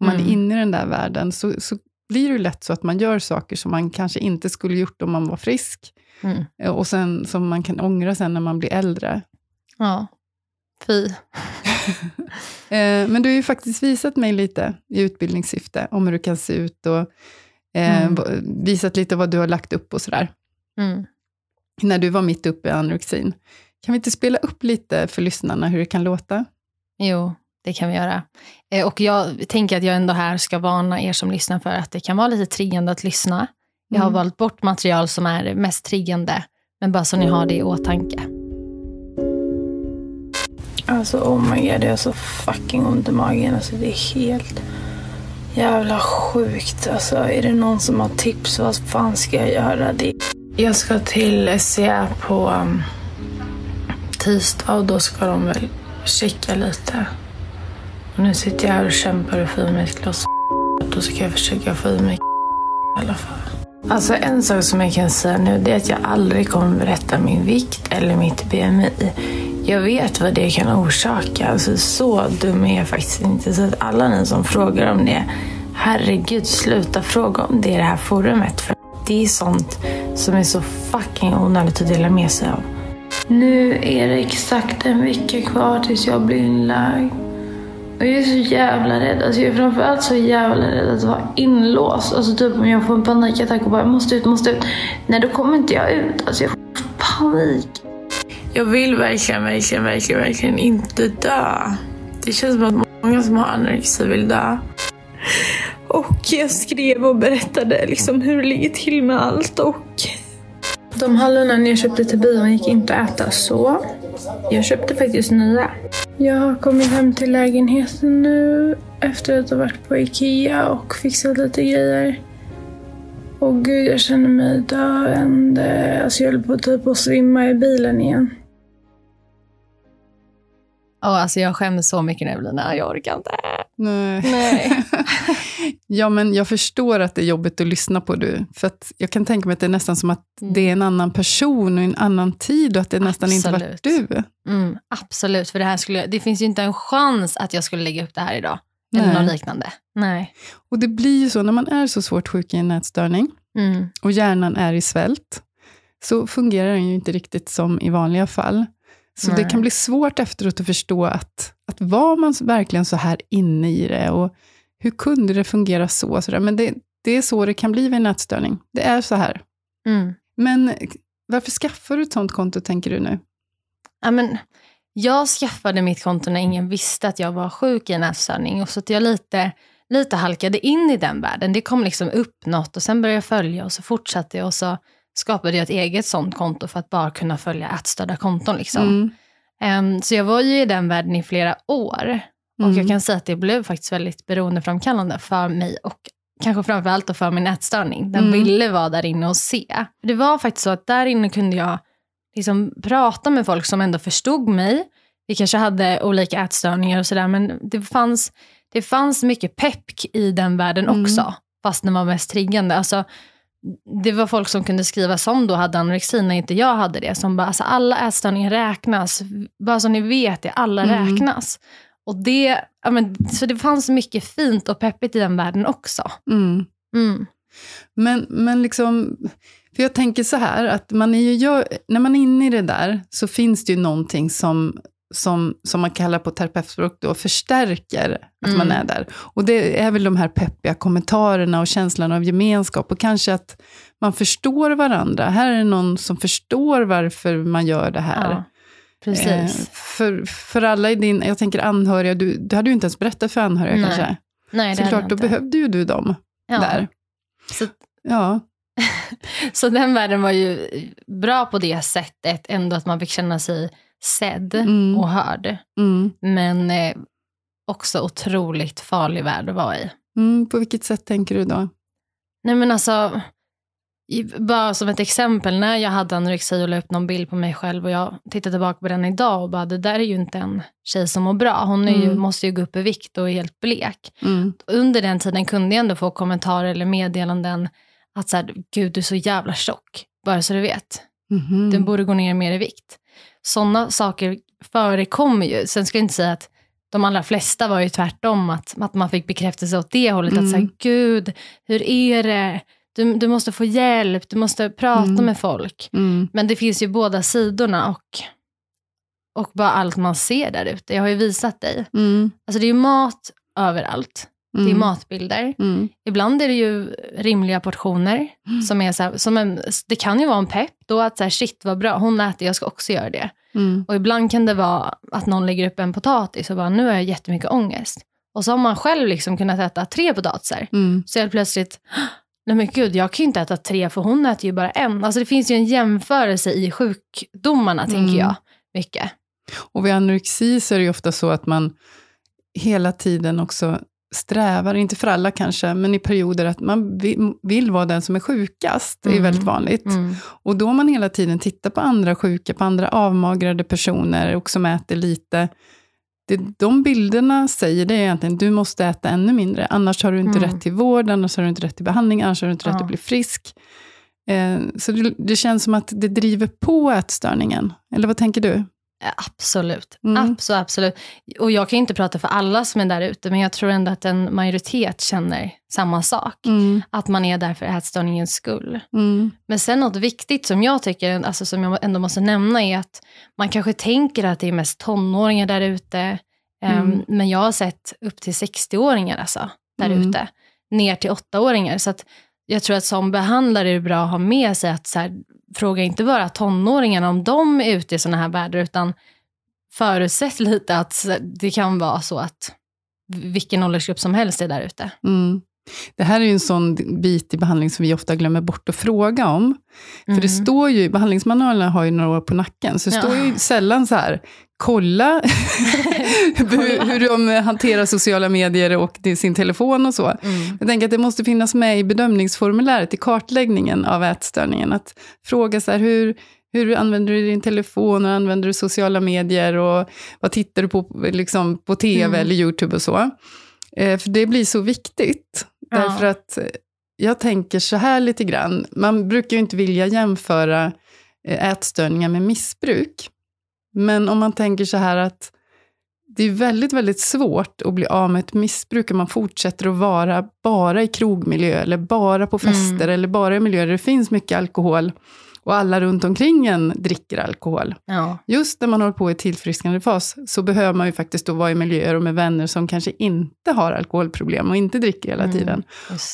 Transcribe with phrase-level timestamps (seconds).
[0.00, 0.26] och man Mm.
[0.26, 1.78] är inne i den där världen, så, så
[2.08, 5.10] blir det lätt så att man gör saker som man kanske inte skulle gjort om
[5.12, 5.92] man var frisk,
[6.22, 6.44] Mm.
[6.62, 9.20] eh, och sen som man kan ångra sen när man blir äldre.
[9.78, 10.06] Ja,
[10.86, 11.08] fy.
[12.68, 16.36] Eh, men du har ju faktiskt visat mig lite i utbildningssyfte om hur du kan
[16.36, 16.98] se ut och
[17.74, 18.16] eh, Mm.
[18.64, 20.32] visat lite vad du har lagt upp och sådär.
[20.78, 21.04] Mm.
[21.82, 23.34] När du var mitt uppe i anorexin.
[23.84, 26.44] Kan vi inte spela upp lite för lyssnarna hur det kan låta?
[27.02, 27.32] Jo,
[27.64, 28.22] det kan vi göra.
[28.74, 31.90] Eh, och jag tänker att jag ändå här ska varna er som lyssnar för att
[31.90, 33.46] det kan vara lite triggande att lyssna.
[33.88, 34.14] Jag har Mm.
[34.14, 36.44] valt bort material som är mest triggande,
[36.80, 38.18] men bara så ni har det i åtanke.
[40.86, 43.54] Alltså oh my god, jag har så fucking ont i magen.
[43.54, 44.62] Alltså det är helt
[45.54, 46.88] jävla sjukt.
[46.92, 49.92] Alltså är det någon som har tips, vad fan ska jag göra?
[49.92, 50.12] Det...
[50.56, 52.82] Jag ska till SCA på um,
[54.24, 55.68] tisdag och då ska de väl
[56.04, 57.06] checka lite.
[58.16, 60.24] Och nu sitter jag här och kämpar och får i mig ett glas
[60.94, 62.14] Då ska jag försöka få i mig
[62.98, 63.38] i alla fall.
[63.88, 67.18] Alltså en sak som jag kan säga nu det är att jag aldrig kommer berätta
[67.18, 69.12] min vikt eller mitt BMI.
[69.64, 71.46] Jag vet vad det kan orsaka.
[71.46, 73.54] Alltså, så dum är jag faktiskt inte.
[73.54, 75.24] Så att alla ni som frågar om det,
[75.74, 78.60] herregud sluta fråga om det i det här forumet.
[78.60, 78.76] För
[79.06, 79.78] det är sånt
[80.14, 82.73] som är så fucking onödigt att dela med sig av.
[83.28, 87.12] Nu är det exakt en vecka kvar tills jag blir inlagd.
[87.98, 89.22] Och jag är så jävla rädd.
[89.22, 92.14] Alltså jag är framförallt så jävla rädd att vara inlåst.
[92.14, 94.64] Alltså typ om jag får en panikattack och bara jag måste ut, måste ut.
[95.06, 96.26] Nej, då kommer inte jag ut.
[96.26, 96.58] Alltså jag får
[96.98, 97.68] panik.
[98.52, 101.52] Jag vill verkligen, verkligen, verkligen, verkligen inte dö.
[102.24, 104.58] Det känns som att många som har anorexi vill dö.
[105.88, 110.02] Och jag skrev och berättade liksom hur det ligger till med allt och
[111.00, 113.84] de hallonen jag köpte till bion gick inte att äta så
[114.50, 115.70] jag köpte faktiskt nya.
[116.16, 121.38] Jag har kommit hem till lägenheten nu efter att ha varit på Ikea och fixat
[121.38, 122.20] lite grejer.
[123.38, 126.00] Och gud, jag känner mig döende.
[126.04, 128.30] Alltså jag höll på typ att svimma i bilen igen.
[131.02, 133.30] Och alltså jag skäms så mycket nu Evelina, jag orkar inte.
[133.76, 134.20] Nej.
[134.22, 134.84] Nej.
[135.86, 138.46] Ja, men jag förstår att det är jobbigt att lyssna på du.
[138.54, 140.54] För att jag kan tänka mig att det är nästan som att Mm.
[140.54, 143.62] det är en annan person och en annan tid och att det nästan inte varit
[143.74, 144.08] Absolut.
[144.08, 144.22] du.
[144.50, 147.82] Mm, absolut, för det här skulle, det finns ju inte en chans att jag skulle
[147.82, 148.58] lägga upp det här idag.
[148.96, 149.22] Eller Nej.
[149.22, 149.72] något liknande.
[149.94, 150.34] Nej.
[150.70, 153.28] Och det blir ju så när man är så svårt sjuk i en nätstörning
[153.58, 153.86] Mm.
[154.02, 155.42] och hjärnan är i svält,
[156.04, 158.66] så fungerar den ju inte riktigt som i vanliga fall.
[159.18, 159.50] Så det Nej.
[159.50, 163.88] kan bli svårt efteråt att förstå att, att var man verkligen så här inne i
[163.88, 164.34] det och
[164.84, 166.22] hur kunde det fungera så?
[166.22, 166.40] så?
[166.40, 166.74] Men det,
[167.04, 168.58] det är så det kan bli vid en nätstörning.
[168.72, 169.42] Det är så här.
[169.86, 170.14] Mm.
[170.36, 170.72] Men
[171.26, 173.18] varför skaffar du ett sånt konto, tänker du nu?
[174.00, 174.38] Ja, men,
[174.92, 178.62] jag skaffade mitt konto när ingen visste att jag var sjuk i en ätstörning.
[178.62, 179.52] Och så att jag lite,
[179.88, 181.52] lite halkade in i den världen.
[181.52, 184.54] Det kom liksom upp något och sen började jag följa och så fortsatte jag och
[184.54, 184.78] så
[185.14, 188.56] skapade jag ett eget sånt konto för att bara kunna följa ätstörda konton.
[188.56, 188.82] Liksom.
[188.82, 189.10] Mm.
[189.60, 192.20] Em, så jag var ju i den världen i flera år.
[192.58, 192.76] Och Mm.
[192.78, 195.98] jag kan säga att det blev faktiskt väldigt beroendeframkallande för mig och
[196.42, 198.12] kanske framförallt då för min ätstörning.
[198.12, 198.32] Den Mm.
[198.44, 199.66] ville vara där inne och se.
[200.02, 201.78] Det var faktiskt så att där inne kunde jag
[202.36, 204.84] liksom prata med folk som ändå förstod mig.
[205.26, 208.32] Vi kanske hade olika ätstörningar och sådär, men det fanns,
[208.72, 211.02] det fanns mycket pepp i den världen Mm.
[211.02, 212.76] också, fast den var mest triggande.
[212.76, 213.04] Alltså,
[214.02, 217.14] det var folk som kunde skriva som då hade anorexi när inte jag hade det.
[217.14, 219.22] Som bara, alltså alla ätstörningar räknas.
[219.66, 221.12] Bara så ni vet det, alla Mm.
[221.14, 221.58] räknas.
[222.06, 226.10] Och det, ja, men, så det fanns mycket fint och peppigt i den världen också.
[226.30, 226.64] Mm.
[226.96, 227.26] Mm.
[227.96, 229.16] Men, men liksom,
[229.76, 232.62] för jag tänker så här, att man är ju, när man är inne i det
[232.62, 234.78] där så finns det ju någonting som,
[235.14, 238.58] som, som man kallar på terapeutspråk då, förstärker att Mm.
[238.58, 239.06] man är där.
[239.14, 243.62] Och det är väl de här peppiga kommentarerna och känslan av gemenskap och kanske att
[244.00, 245.24] man förstår varandra.
[245.24, 248.30] Här är det någon som förstår varför man gör det här.
[248.30, 248.44] Ja,
[249.04, 249.28] precis.
[249.60, 252.98] Eh, för, för alla i din, jag tänker anhöriga, du, du hade ju inte ens
[252.98, 254.16] berättat för anhöriga Nej, kanske.
[254.50, 256.14] Nej, det Så klart, då behövde ju du dem
[256.46, 256.58] ja.
[256.58, 256.88] där.
[257.52, 257.66] Så,
[258.02, 258.40] Ja.
[259.52, 260.68] så den världen var ju
[261.06, 263.70] bra på det sättet, ändå att man fick känna sig
[264.04, 264.96] sedd Mm.
[264.98, 265.56] och hörd.
[265.78, 266.10] Mm.
[266.20, 266.96] Men eh,
[267.70, 269.90] också otroligt farlig värld att vara i.
[270.16, 271.68] Mm, på vilket sätt tänker du då?
[272.44, 273.20] Nej men alltså,
[274.38, 277.54] bara som ett exempel, när jag hade anorexi och la upp någon bild på mig
[277.54, 280.38] själv och jag tittar tillbaka på den idag och bara, det där är ju inte
[280.38, 281.64] en tjej som mår bra.
[281.64, 282.18] Hon ju, Mm.
[282.18, 283.98] måste ju gå upp i vikt och är helt blek.
[284.22, 284.52] Mm.
[284.66, 287.68] Under den tiden kunde jag ändå få kommentarer eller meddelanden
[288.14, 291.02] att så här, gud du är så jävla tjock, bara så du vet.
[291.30, 291.70] Mhm.
[291.70, 292.98] Du borde gå ner mer i vikt.
[293.42, 294.36] Sådana saker
[294.72, 295.66] förekommer ju.
[295.66, 296.48] Sen ska jag inte säga att
[296.92, 300.32] de allra flesta var ju tvärtom, att, att man fick bekräftelse åt det hållet.
[300.38, 300.70] Att säga, Mm.
[300.78, 301.32] gud,
[301.66, 302.60] hur är det?
[302.94, 305.24] Du, du måste få hjälp, du måste prata Mm.
[305.24, 305.88] med folk.
[305.92, 306.28] Mm.
[306.32, 308.18] Men det finns ju båda sidorna och,
[309.42, 310.94] och bara allt man ser där ute.
[310.94, 311.84] Jag har ju visat dig.
[311.94, 312.30] Mm.
[312.46, 314.28] Alltså det är ju mat överallt.
[314.52, 314.78] Det är Mm.
[314.78, 315.54] matbilder.
[315.58, 315.88] Mm.
[316.08, 316.84] Ibland är det ju
[317.16, 318.28] rimliga portioner.
[318.68, 321.22] Som är så här, som en, det kan ju vara en pepp då att så
[321.22, 323.30] här, shit vad bra, hon äter, jag ska också göra det.
[323.54, 323.84] Mm.
[323.88, 326.92] Och ibland kan det vara att någon lägger upp en potatis och bara, nu har
[326.92, 327.98] jag jättemycket ångest.
[328.34, 330.66] Och så har man själv liksom kunnat äta tre potatisar.
[330.72, 331.02] Mm.
[331.06, 331.80] Så helt plötsligt,
[332.46, 335.04] nej men gud, jag kan ju inte äta tre för hon äter ju bara en.
[335.04, 337.94] Alltså det finns ju en jämförelse i sjukdomarna, Mm.
[337.94, 338.34] tänker jag,
[338.74, 339.10] mycket.
[339.72, 341.72] Och vid anorexi så är det ju ofta så att man
[342.58, 343.78] hela tiden också
[344.14, 348.16] strävar, inte för alla kanske, men i perioder att man vill, vill vara den som
[348.16, 348.98] är sjukast.
[349.02, 349.22] Det är Mm.
[349.22, 349.86] väldigt vanligt.
[349.86, 350.14] Mm.
[350.42, 354.66] Och då man hela tiden tittar på andra sjuka, på andra avmagrade personer och som
[354.66, 355.48] äter lite.
[356.28, 360.38] Det, de bilderna säger det egentligen, du måste äta ännu mindre, annars har du inte
[360.38, 360.50] Mm.
[360.50, 362.74] rätt till vård, annars har du inte rätt till behandling, annars har du inte rätt
[362.74, 362.80] Ja.
[362.80, 363.54] att bli frisk.
[364.30, 367.72] Eh, så det, det känns som att det driver på ätstörningen.
[367.94, 368.64] Eller vad tänker du?
[369.16, 369.98] Absolut.
[370.04, 370.32] Mm.
[370.32, 370.94] absolut, absolut.
[371.38, 373.92] Och jag kan inte prata för alla som är där ute, men jag tror ändå
[373.92, 376.46] att en majoritet känner samma sak.
[376.46, 376.82] Mm.
[376.90, 378.80] Att man är där för ätstörningens skull.
[378.92, 379.30] Mm.
[379.48, 383.02] Men sen något viktigt som jag tycker, alltså som jag ändå måste nämna, är att
[383.38, 386.18] man kanske tänker att det är mest tonåringar där ute.
[386.64, 387.04] Mm.
[387.08, 390.08] Men jag har sett upp till 60-åringar alltså, där Mm.
[390.08, 390.28] ute.
[390.70, 391.78] Ner till 8-åringar.
[391.78, 392.04] Så att
[392.46, 395.12] jag tror att som behandlare är det bra att ha med sig att så här,
[395.54, 398.94] fråga inte bara tonåringarna om de är ute i sådana här världar, utan
[399.72, 402.54] förutsätt lite att det kan vara så att
[403.06, 404.90] vilken åldersgrupp som helst är där ute.
[405.04, 405.42] Mm.
[405.96, 408.76] Det här är ju en sån bit i behandling som vi ofta glömmer bort att
[408.76, 409.56] fråga om.
[410.06, 410.44] För det Mm.
[410.44, 413.02] står ju, behandlingsmanualerna har ju några år på nacken, så det Ja.
[413.02, 414.20] står ju sällan så här,
[414.56, 415.22] kolla
[416.36, 420.06] hur, hur de hanterar sociala medier och sin telefon och så.
[420.06, 420.56] Mm.
[420.60, 424.72] Jag tänker att det måste finnas med i bedömningsformuläret, i kartläggningen av ätstörningen.
[424.72, 424.94] Att
[425.26, 426.14] fråga så här, hur,
[426.52, 429.88] hur använder du din telefon och använder du sociala medier och
[430.20, 432.20] vad tittar du på liksom, på tv Mm.
[432.20, 433.10] eller YouTube och så.
[433.76, 435.46] Eh, för det blir så viktigt.
[435.74, 435.80] Ja.
[435.80, 436.44] Därför att eh,
[436.96, 440.72] jag tänker så här lite grann, man brukar ju inte vilja jämföra
[441.28, 443.10] eh, ätstörningar med missbruk.
[443.74, 445.32] Men om man tänker så här att
[446.16, 449.76] det är väldigt, väldigt svårt att bli av med ett missbruk om man fortsätter att
[449.76, 454.10] vara bara i krogmiljö, eller bara på fester, eller bara i miljöer där det finns
[454.10, 454.92] mycket alkohol,
[455.44, 457.74] och alla runt omkring en dricker alkohol.
[457.84, 458.18] Ja.
[458.26, 461.50] Just när man håller på i tillfrisknande fas, så behöver man ju faktiskt då vara
[461.50, 465.36] i miljöer och med vänner som kanske inte har alkoholproblem och inte dricker hela Mm.
[465.38, 465.62] tiden.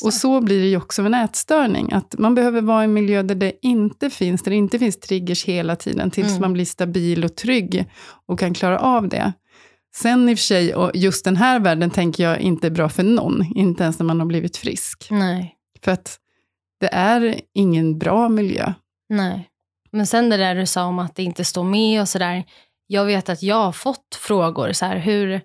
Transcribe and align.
Och 0.05 0.15
så 0.15 0.41
blir 0.41 0.61
det 0.61 0.67
ju 0.67 0.77
också 0.77 1.03
med 1.03 1.15
en 1.15 1.25
ätstörning, 1.25 1.93
att 1.93 2.15
man 2.19 2.35
behöver 2.35 2.61
vara 2.61 2.83
i 2.83 2.85
en 2.85 2.93
miljö 2.93 3.23
där 3.23 3.35
det 3.35 3.53
inte 3.63 4.11
finns, 4.11 4.43
där 4.43 4.51
det 4.51 4.57
inte 4.57 4.79
finns 4.79 5.01
triggers 5.01 5.45
hela 5.45 5.77
tiden, 5.77 6.11
tills 6.11 6.29
Mm. 6.31 6.41
man 6.41 6.53
blir 6.53 6.65
stabil 6.65 7.25
och 7.25 7.35
trygg 7.37 7.85
och 8.27 8.39
kan 8.39 8.55
klara 8.55 8.79
av 8.79 9.09
det. 9.09 9.33
Sen 9.97 10.29
i 10.29 10.35
och 10.35 10.39
för 10.39 10.43
sig, 10.45 10.75
och 10.75 10.91
just 10.95 11.25
den 11.25 11.37
här 11.37 11.61
världen 11.61 11.91
tänker 11.91 12.23
jag 12.25 12.41
inte 12.41 12.67
är 12.67 12.71
bra 12.71 12.89
för 12.89 13.03
någon, 13.03 13.45
inte 13.55 13.83
ens 13.83 13.99
när 13.99 14.07
man 14.07 14.21
har 14.21 14.27
blivit 14.27 14.57
frisk. 14.57 15.07
Nej. 15.11 15.55
För 15.85 15.93
att 15.93 16.17
det 16.81 16.89
är 16.95 17.41
ingen 17.55 17.99
bra 17.99 18.29
miljö. 18.29 18.73
Nej. 19.11 19.49
Men 19.93 20.07
sen 20.07 20.29
det 20.29 20.37
där 20.37 20.55
du 20.55 20.67
sa 20.67 20.85
om 20.85 20.99
att 20.99 21.15
det 21.15 21.23
inte 21.23 21.45
står 21.45 21.65
med 21.65 22.01
och 22.01 22.09
sådär. 22.09 22.45
Jag 22.87 23.05
vet 23.05 23.29
att 23.29 23.43
jag 23.43 23.57
har 23.57 23.73
fått 23.73 24.15
frågor 24.21 24.73
så 24.73 24.87
här, 24.87 24.97
hur, 24.97 25.41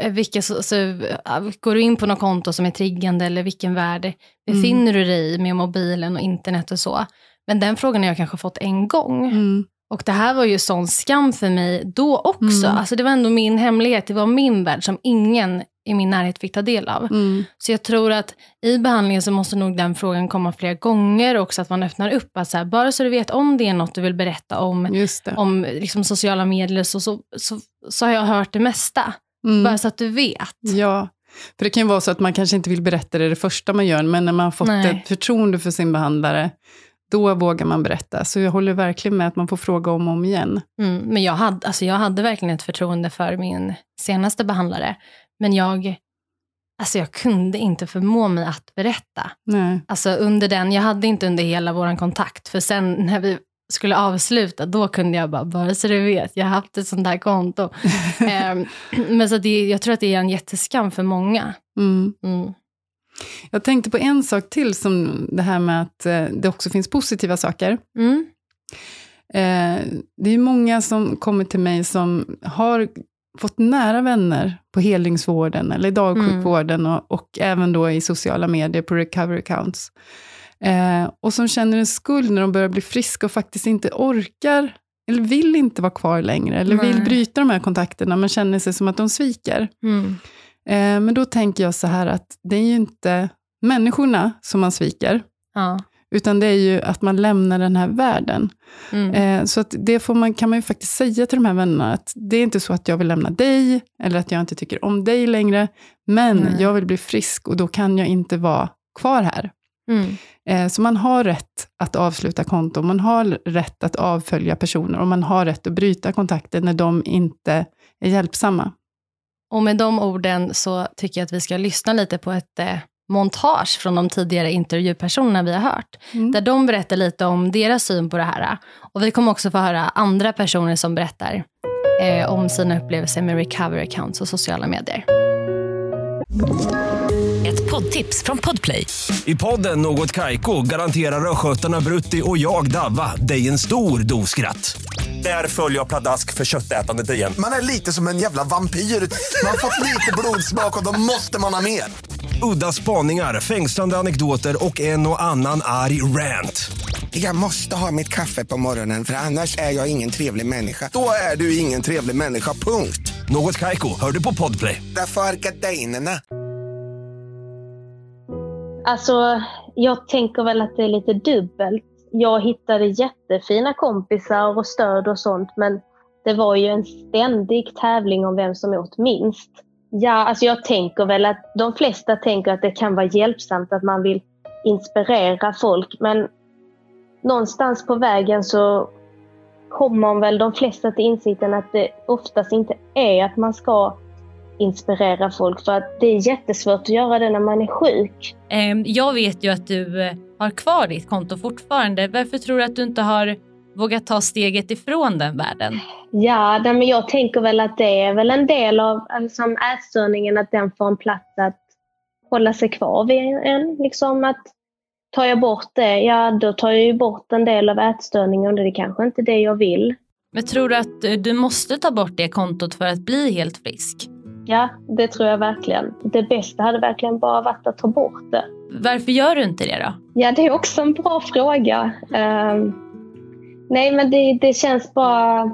eh, 0.00 0.12
vilka, 0.12 0.42
så, 0.42 0.62
så, 0.62 0.76
äh, 0.76 1.40
går 1.60 1.74
du 1.74 1.80
in 1.80 1.96
på 1.96 2.06
något 2.06 2.18
konto 2.18 2.52
som 2.52 2.66
är 2.66 2.70
triggande 2.70 3.24
eller 3.24 3.42
vilken 3.42 3.74
värld 3.74 4.12
befinner 4.46 4.92
du 4.92 5.04
dig 5.04 5.34
i 5.34 5.38
med 5.38 5.56
mobilen 5.56 6.16
och 6.16 6.22
internet 6.22 6.70
och 6.70 6.78
så. 6.78 7.06
Men 7.46 7.60
den 7.60 7.76
frågan 7.76 8.02
har 8.02 8.08
jag 8.08 8.16
kanske 8.16 8.36
fått 8.36 8.58
en 8.58 8.88
gång. 8.88 9.30
Mm. 9.30 9.64
Och 9.90 10.02
det 10.06 10.12
här 10.12 10.34
var 10.34 10.44
ju 10.44 10.58
sån 10.58 10.88
skam 10.88 11.32
för 11.32 11.50
mig 11.50 11.82
då 11.84 12.18
också. 12.18 12.66
Mm. 12.66 12.76
Alltså 12.76 12.96
det 12.96 13.02
var 13.02 13.10
ändå 13.10 13.30
min 13.30 13.58
hemlighet, 13.58 14.06
det 14.06 14.14
var 14.14 14.26
min 14.26 14.64
värld 14.64 14.84
som 14.84 14.98
ingen 15.02 15.62
i 15.88 15.94
min 15.94 16.10
närhet 16.10 16.38
fick 16.38 16.52
ta 16.52 16.62
del 16.62 16.88
av. 16.88 17.04
Mm. 17.04 17.44
Så 17.58 17.72
jag 17.72 17.82
tror 17.82 18.12
att 18.12 18.34
i 18.66 18.78
behandlingen 18.78 19.22
så 19.22 19.30
måste 19.30 19.56
nog 19.56 19.76
den 19.76 19.94
frågan 19.94 20.28
komma 20.28 20.52
flera 20.52 20.74
gånger 20.74 21.38
också, 21.38 21.62
att 21.62 21.70
man 21.70 21.82
öppnar 21.82 22.12
upp. 22.12 22.36
Att 22.36 22.48
så 22.48 22.56
här, 22.56 22.64
bara 22.64 22.92
så 22.92 23.02
du 23.02 23.10
vet 23.10 23.30
om 23.30 23.56
det 23.56 23.68
är 23.68 23.74
något 23.74 23.94
du 23.94 24.00
vill 24.00 24.14
berätta 24.14 24.58
om, 24.58 25.06
om 25.36 25.66
liksom 25.72 26.04
sociala 26.04 26.44
medier, 26.44 26.82
så, 26.82 27.00
så, 27.00 27.20
så, 27.36 27.60
så 27.88 28.06
har 28.06 28.12
jag 28.12 28.22
hört 28.22 28.52
det 28.52 28.60
mesta. 28.60 29.14
Mm. 29.46 29.64
Bara 29.64 29.78
så 29.78 29.88
att 29.88 29.98
du 29.98 30.08
vet. 30.08 30.56
Ja, 30.60 31.08
för 31.58 31.64
det 31.64 31.70
kan 31.70 31.82
ju 31.82 31.88
vara 31.88 32.00
så 32.00 32.10
att 32.10 32.20
man 32.20 32.32
kanske 32.32 32.56
inte 32.56 32.70
vill 32.70 32.82
berätta 32.82 33.18
det 33.18 33.28
det 33.28 33.36
första 33.36 33.72
man 33.72 33.86
gör, 33.86 34.02
men 34.02 34.24
när 34.24 34.32
man 34.32 34.44
har 34.44 34.50
fått 34.50 34.68
Nej. 34.68 35.00
ett 35.02 35.08
förtroende 35.08 35.58
för 35.58 35.70
sin 35.70 35.92
behandlare, 35.92 36.50
då 37.10 37.34
vågar 37.34 37.66
man 37.66 37.82
berätta. 37.82 38.24
Så 38.24 38.40
jag 38.40 38.50
håller 38.50 38.72
verkligen 38.72 39.16
med 39.16 39.28
att 39.28 39.36
man 39.36 39.48
får 39.48 39.56
fråga 39.56 39.90
om 39.90 40.08
och 40.08 40.14
om 40.14 40.24
igen. 40.24 40.60
Mm, 40.80 40.96
men 40.96 41.22
jag 41.22 41.32
hade, 41.32 41.66
alltså 41.66 41.84
jag 41.84 41.94
hade 41.94 42.22
verkligen 42.22 42.54
ett 42.54 42.62
förtroende 42.62 43.10
för 43.10 43.36
min 43.36 43.74
senaste 44.00 44.44
behandlare. 44.44 44.96
Men 45.38 45.52
jag, 45.52 45.96
alltså 46.82 46.98
jag 46.98 47.12
kunde 47.12 47.58
inte 47.58 47.86
förmå 47.86 48.28
mig 48.28 48.44
att 48.44 48.74
berätta. 48.74 49.30
Nej. 49.46 49.80
Alltså 49.88 50.10
under 50.10 50.48
den, 50.48 50.72
jag 50.72 50.82
hade 50.82 51.06
inte 51.06 51.26
under 51.26 51.44
hela 51.44 51.72
vår 51.72 51.96
kontakt, 51.96 52.48
för 52.48 52.60
sen 52.60 52.92
när 52.92 53.20
vi 53.20 53.38
skulle 53.72 53.96
avsluta, 53.96 54.66
då 54.66 54.88
kunde 54.88 55.18
jag 55.18 55.30
bara, 55.30 55.44
bara 55.44 55.74
så 55.74 55.88
du 55.88 56.04
vet, 56.04 56.36
jag 56.36 56.44
har 56.44 56.50
haft 56.50 56.78
ett 56.78 56.88
sånt 56.88 57.06
här 57.06 57.18
konto. 57.18 57.70
Ehm, 58.20 58.66
men 59.08 59.28
så 59.28 59.38
det, 59.38 59.68
jag 59.68 59.82
tror 59.82 59.94
att 59.94 60.00
det 60.00 60.14
är 60.14 60.18
en 60.18 60.28
jätteskam 60.28 60.90
för 60.90 61.02
många. 61.02 61.54
Mm. 61.78 62.14
Mm. 62.24 62.52
Jag 63.50 63.64
tänkte 63.64 63.90
på 63.90 63.98
en 63.98 64.22
sak 64.22 64.50
till, 64.50 64.74
som 64.74 65.26
det 65.32 65.42
här 65.42 65.58
med 65.58 65.82
att 65.82 66.06
eh, 66.06 66.24
det 66.24 66.48
också 66.48 66.70
finns 66.70 66.90
positiva 66.90 67.36
saker. 67.36 67.78
Mm. 67.98 68.26
Eh, 69.34 69.84
det 70.16 70.30
är 70.30 70.38
många 70.38 70.80
som 70.80 71.16
kommer 71.16 71.44
till 71.44 71.60
mig 71.60 71.84
som 71.84 72.38
har 72.42 72.88
fått 73.38 73.58
nära 73.58 74.00
vänner 74.00 74.58
på 74.74 74.80
helningsvården 74.80 75.72
eller 75.72 75.88
i 75.88 75.92
dagsjukvården 75.92 76.86
och, 76.86 77.12
och 77.12 77.38
även 77.40 77.72
då 77.72 77.90
i 77.90 78.00
sociala 78.00 78.48
medier 78.48 78.82
på 78.82 78.94
recovery 78.94 79.38
accounts. 79.38 79.92
Eh, 80.64 81.10
och 81.22 81.34
som 81.34 81.48
känner 81.48 81.78
en 81.78 81.86
skuld 81.86 82.30
när 82.30 82.40
de 82.40 82.52
börjar 82.52 82.68
bli 82.68 82.80
friska 82.80 83.26
och 83.26 83.32
faktiskt 83.32 83.66
inte 83.66 83.90
orkar 83.92 84.74
eller 85.10 85.22
vill 85.22 85.56
inte 85.56 85.82
vara 85.82 85.90
kvar 85.90 86.22
längre, 86.22 86.60
eller 86.60 86.76
vill 86.76 86.96
Nej. 86.96 87.04
bryta 87.04 87.40
de 87.40 87.50
här 87.50 87.60
kontakterna, 87.60 88.16
men 88.16 88.28
känner 88.28 88.58
sig 88.58 88.72
som 88.72 88.88
att 88.88 88.96
de 88.96 89.08
sviker. 89.08 89.68
Mm. 89.82 90.16
Eh, 90.68 91.00
men 91.06 91.14
då 91.14 91.24
tänker 91.24 91.64
jag 91.64 91.74
så 91.74 91.86
här 91.86 92.06
att 92.06 92.26
det 92.42 92.56
är 92.56 92.62
ju 92.62 92.74
inte 92.74 93.28
människorna 93.62 94.32
som 94.40 94.60
man 94.60 94.72
sviker, 94.72 95.22
Ja. 95.54 95.78
Utan 96.14 96.40
det 96.40 96.46
är 96.46 96.54
ju 96.54 96.80
att 96.80 97.02
man 97.02 97.16
lämnar 97.16 97.58
den 97.58 97.76
här 97.76 97.88
världen. 97.88 98.50
Mm. 98.92 99.14
Eh, 99.14 99.44
så 99.44 99.60
att 99.60 99.74
det 99.78 100.00
får 100.00 100.14
man, 100.14 100.34
kan 100.34 100.50
man 100.50 100.58
ju 100.58 100.62
faktiskt 100.62 100.92
säga 100.92 101.26
till 101.26 101.38
de 101.38 101.44
här 101.44 101.54
vännerna, 101.54 101.92
att 101.92 102.12
det 102.14 102.36
är 102.36 102.42
inte 102.42 102.60
så 102.60 102.72
att 102.72 102.88
jag 102.88 102.96
vill 102.96 103.08
lämna 103.08 103.30
dig, 103.30 103.80
eller 104.02 104.18
att 104.18 104.30
jag 104.30 104.40
inte 104.40 104.54
tycker 104.54 104.84
om 104.84 105.04
dig 105.04 105.26
längre, 105.26 105.68
men 106.06 106.36
Nej. 106.36 106.62
jag 106.62 106.72
vill 106.72 106.86
bli 106.86 106.96
frisk 106.96 107.48
och 107.48 107.56
då 107.56 107.68
kan 107.68 107.98
jag 107.98 108.06
inte 108.06 108.36
vara 108.36 108.68
kvar 109.00 109.22
här. 109.22 109.50
Mm. 109.90 110.16
Eh, 110.48 110.68
så 110.68 110.82
man 110.82 110.96
har 110.96 111.24
rätt 111.24 111.68
att 111.78 111.96
avsluta 111.96 112.44
konton, 112.44 112.86
man 112.86 113.00
har 113.00 113.24
rätt 113.44 113.84
att 113.84 113.96
avfölja 113.96 114.56
personer 114.56 114.98
och 114.98 115.06
man 115.06 115.22
har 115.22 115.44
rätt 115.44 115.66
att 115.66 115.72
bryta 115.72 116.12
kontakter 116.12 116.60
när 116.60 116.74
de 116.74 117.02
inte 117.04 117.66
är 118.00 118.08
hjälpsamma. 118.08 118.72
Och 119.50 119.62
med 119.62 119.76
de 119.76 119.98
orden 119.98 120.54
så 120.54 120.86
tycker 120.96 121.20
jag 121.20 121.24
att 121.24 121.32
vi 121.32 121.40
ska 121.40 121.56
lyssna 121.56 121.92
lite 121.92 122.18
på 122.18 122.32
ett 122.32 122.58
eh, 122.58 122.78
montage 123.08 123.78
från 123.78 123.94
de 123.94 124.08
tidigare 124.08 124.52
intervjupersonerna 124.52 125.42
vi 125.42 125.52
har 125.52 125.60
hört. 125.60 125.98
Mm. 126.12 126.32
Där 126.32 126.40
de 126.40 126.66
berättar 126.66 126.96
lite 126.96 127.24
om 127.24 127.52
deras 127.52 127.84
syn 127.84 128.10
på 128.10 128.16
det 128.16 128.22
här. 128.22 128.58
Och 128.94 129.02
vi 129.02 129.10
kommer 129.10 129.32
också 129.32 129.50
få 129.50 129.58
höra 129.58 129.80
andra 129.80 130.32
personer 130.32 130.76
som 130.76 130.94
berättar 130.94 131.44
eh, 132.02 132.32
om 132.32 132.48
sina 132.48 132.80
upplevelser 132.80 133.22
med 133.22 133.36
recovery 133.36 133.82
accounts 133.82 134.20
och 134.20 134.28
sociala 134.28 134.66
medier. 134.66 135.04
Ett 137.46 137.70
poddtips 137.70 138.22
från 138.22 138.38
Podplay. 138.38 138.86
I 139.24 139.34
podden 139.34 139.82
Något 139.82 140.12
Kaiko 140.12 140.62
garanterar 140.62 141.30
östgötarna 141.30 141.80
Brutti 141.80 142.22
och 142.24 142.38
jag, 142.38 142.70
Davva, 142.70 143.14
dig 143.16 143.48
en 143.48 143.58
stor 143.58 143.98
dos 143.98 144.30
skratt. 144.30 144.76
Där 145.22 145.48
följer 145.48 145.78
jag 145.78 145.88
pladask 145.88 146.34
för 146.34 146.44
köttätandet 146.44 147.10
igen. 147.10 147.34
Man 147.38 147.52
är 147.52 147.62
lite 147.62 147.92
som 147.92 148.08
en 148.08 148.18
jävla 148.18 148.44
vampyr. 148.44 148.80
Man 148.80 149.50
har 149.50 149.58
fått 149.58 149.86
lite 149.86 150.12
blodsmak 150.18 150.76
och 150.76 150.84
då 150.84 150.92
måste 151.00 151.38
man 151.38 151.54
ha 151.54 151.60
mer. 151.60 151.84
Udda 152.42 152.72
spaningar, 152.72 153.40
fängslande 153.40 153.98
anekdoter 153.98 154.64
och 154.64 154.80
en 154.80 155.06
och 155.06 155.22
annan 155.22 155.60
arg 155.64 156.02
rant. 156.02 156.70
Jag 157.10 157.36
måste 157.36 157.76
ha 157.76 157.90
mitt 157.90 158.08
kaffe 158.08 158.44
på 158.44 158.56
morgonen 158.56 159.04
för 159.04 159.14
annars 159.14 159.58
är 159.58 159.70
jag 159.70 159.88
ingen 159.88 160.10
trevlig 160.10 160.46
människa. 160.46 160.90
Då 160.92 161.10
är 161.32 161.36
du 161.36 161.58
ingen 161.58 161.82
trevlig 161.82 162.16
människa, 162.16 162.52
punkt. 162.52 163.12
Något 163.28 163.58
Kaiko, 163.58 163.88
hör 164.00 164.12
du 164.12 164.22
på 164.22 164.34
Podplay. 164.34 164.82
Därför 164.96 165.20
är 165.20 165.34
gardinerna. 165.34 166.10
Alltså, 168.86 169.42
jag 169.74 170.08
tänker 170.08 170.44
väl 170.44 170.60
att 170.60 170.76
det 170.76 170.82
är 170.82 170.88
lite 170.88 171.12
dubbelt. 171.12 171.87
Jag 172.10 172.40
hittade 172.40 172.86
jättefina 172.86 173.74
kompisar 173.74 174.58
och 174.58 174.66
stöd 174.66 175.08
och 175.08 175.18
sånt, 175.18 175.48
men 175.56 175.80
det 176.24 176.34
var 176.34 176.56
ju 176.56 176.66
en 176.66 176.84
ständig 176.84 177.76
tävling 177.76 178.26
om 178.26 178.36
vem 178.36 178.54
som 178.54 178.72
åt 178.72 178.98
minst. 178.98 179.50
Ja, 179.90 180.12
alltså 180.12 180.44
jag 180.44 180.64
tänker 180.64 181.06
väl 181.06 181.24
att 181.24 181.52
de 181.54 181.72
flesta 181.72 182.16
tänker 182.16 182.52
att 182.52 182.62
det 182.62 182.70
kan 182.70 182.94
vara 182.94 183.06
hjälpsamt 183.06 183.72
att 183.72 183.82
man 183.82 184.02
vill 184.02 184.22
inspirera 184.64 185.52
folk, 185.52 185.96
men 186.00 186.28
någonstans 187.22 187.86
på 187.86 187.94
vägen 187.94 188.44
så 188.44 188.90
kommer 189.68 190.20
väl 190.20 190.38
de 190.38 190.52
flesta 190.52 190.92
till 190.92 191.04
insikten 191.04 191.54
att 191.54 191.72
det 191.72 191.88
oftast 192.06 192.52
inte 192.52 192.74
är 192.94 193.24
att 193.24 193.36
man 193.36 193.54
ska 193.54 193.96
inspirera 194.58 195.30
folk, 195.30 195.64
för 195.64 195.72
att 195.72 196.00
det 196.00 196.06
är 196.06 196.28
jättesvårt 196.28 196.80
att 196.80 196.88
göra 196.88 197.18
det 197.18 197.30
när 197.30 197.40
man 197.40 197.62
är 197.62 197.66
sjuk. 197.66 198.36
Ehm, 198.48 198.82
Jag 198.86 199.12
vet 199.12 199.44
ju 199.44 199.48
att 199.50 199.66
du 199.66 200.02
eh, 200.02 200.12
har 200.38 200.50
kvar 200.50 200.86
ditt 200.86 201.08
konto 201.08 201.36
fortfarande. 201.36 202.08
Varför 202.08 202.38
tror 202.38 202.58
du 202.58 202.64
att 202.64 202.76
du 202.76 202.82
inte 202.82 203.02
har 203.02 203.36
vågat 203.74 204.06
ta 204.06 204.20
steget 204.20 204.70
ifrån 204.70 205.18
den 205.18 205.36
världen? 205.36 205.80
Ja, 206.10 206.60
men 206.64 206.82
jag 206.82 207.08
tänker 207.08 207.40
väl 207.40 207.60
att 207.60 207.78
det 207.78 208.00
är 208.00 208.14
väl 208.14 208.30
en 208.30 208.46
del 208.46 208.80
av 208.80 209.06
alltså, 209.08 209.42
ätstörningen, 209.74 210.38
att 210.38 210.50
den 210.50 210.72
får 210.78 210.88
en 210.88 210.96
plats 210.96 211.38
att 211.38 211.60
hålla 212.30 212.52
sig 212.52 212.68
kvar 212.68 213.04
vid 213.04 213.18
en. 213.18 213.76
Liksom 213.78 214.24
att 214.24 214.42
tar 215.10 215.24
jag 215.24 215.40
bort 215.40 215.70
det, 215.72 216.00
ja 216.00 216.38
då 216.40 216.52
tar 216.52 216.70
jag 216.70 216.82
ju 216.82 216.92
bort 216.94 217.32
en 217.32 217.44
del 217.44 217.68
av 217.68 217.78
ätstörningen 217.78 218.48
och 218.50 218.54
det 218.54 218.68
är 218.68 218.74
kanske 218.74 219.04
inte 219.04 219.22
det 219.22 219.38
jag 219.38 219.54
vill. 219.54 219.94
Men 220.32 220.46
tror 220.46 220.68
du 220.68 220.76
att 220.76 221.04
eh, 221.04 221.12
du 221.12 221.32
måste 221.32 221.78
ta 221.78 221.90
bort 221.90 222.16
det 222.16 222.28
kontot 222.28 222.74
för 222.74 222.84
att 222.84 222.98
bli 222.98 223.32
helt 223.32 223.56
frisk? 223.56 224.08
Ja, 224.48 224.68
det 224.88 225.08
tror 225.08 225.28
jag 225.28 225.38
verkligen. 225.38 225.94
Det 226.02 226.22
bästa 226.22 226.62
hade 226.62 226.78
verkligen 226.78 227.18
bara 227.18 227.42
varit 227.42 227.66
att 227.66 227.78
ta 227.78 227.88
bort 227.88 228.30
det. 228.30 228.44
Varför 228.70 229.12
gör 229.12 229.34
du 229.34 229.42
inte 229.42 229.64
det 229.64 229.84
då? 229.84 229.92
Ja, 230.20 230.32
det 230.32 230.46
är 230.46 230.50
också 230.52 230.82
en 230.82 230.92
bra 230.92 231.20
fråga. 231.20 231.92
Ehm, 232.14 232.72
nej, 233.70 233.92
men 233.92 234.10
det, 234.10 234.38
det 234.40 234.52
känns 234.52 234.94
bara... 234.94 235.50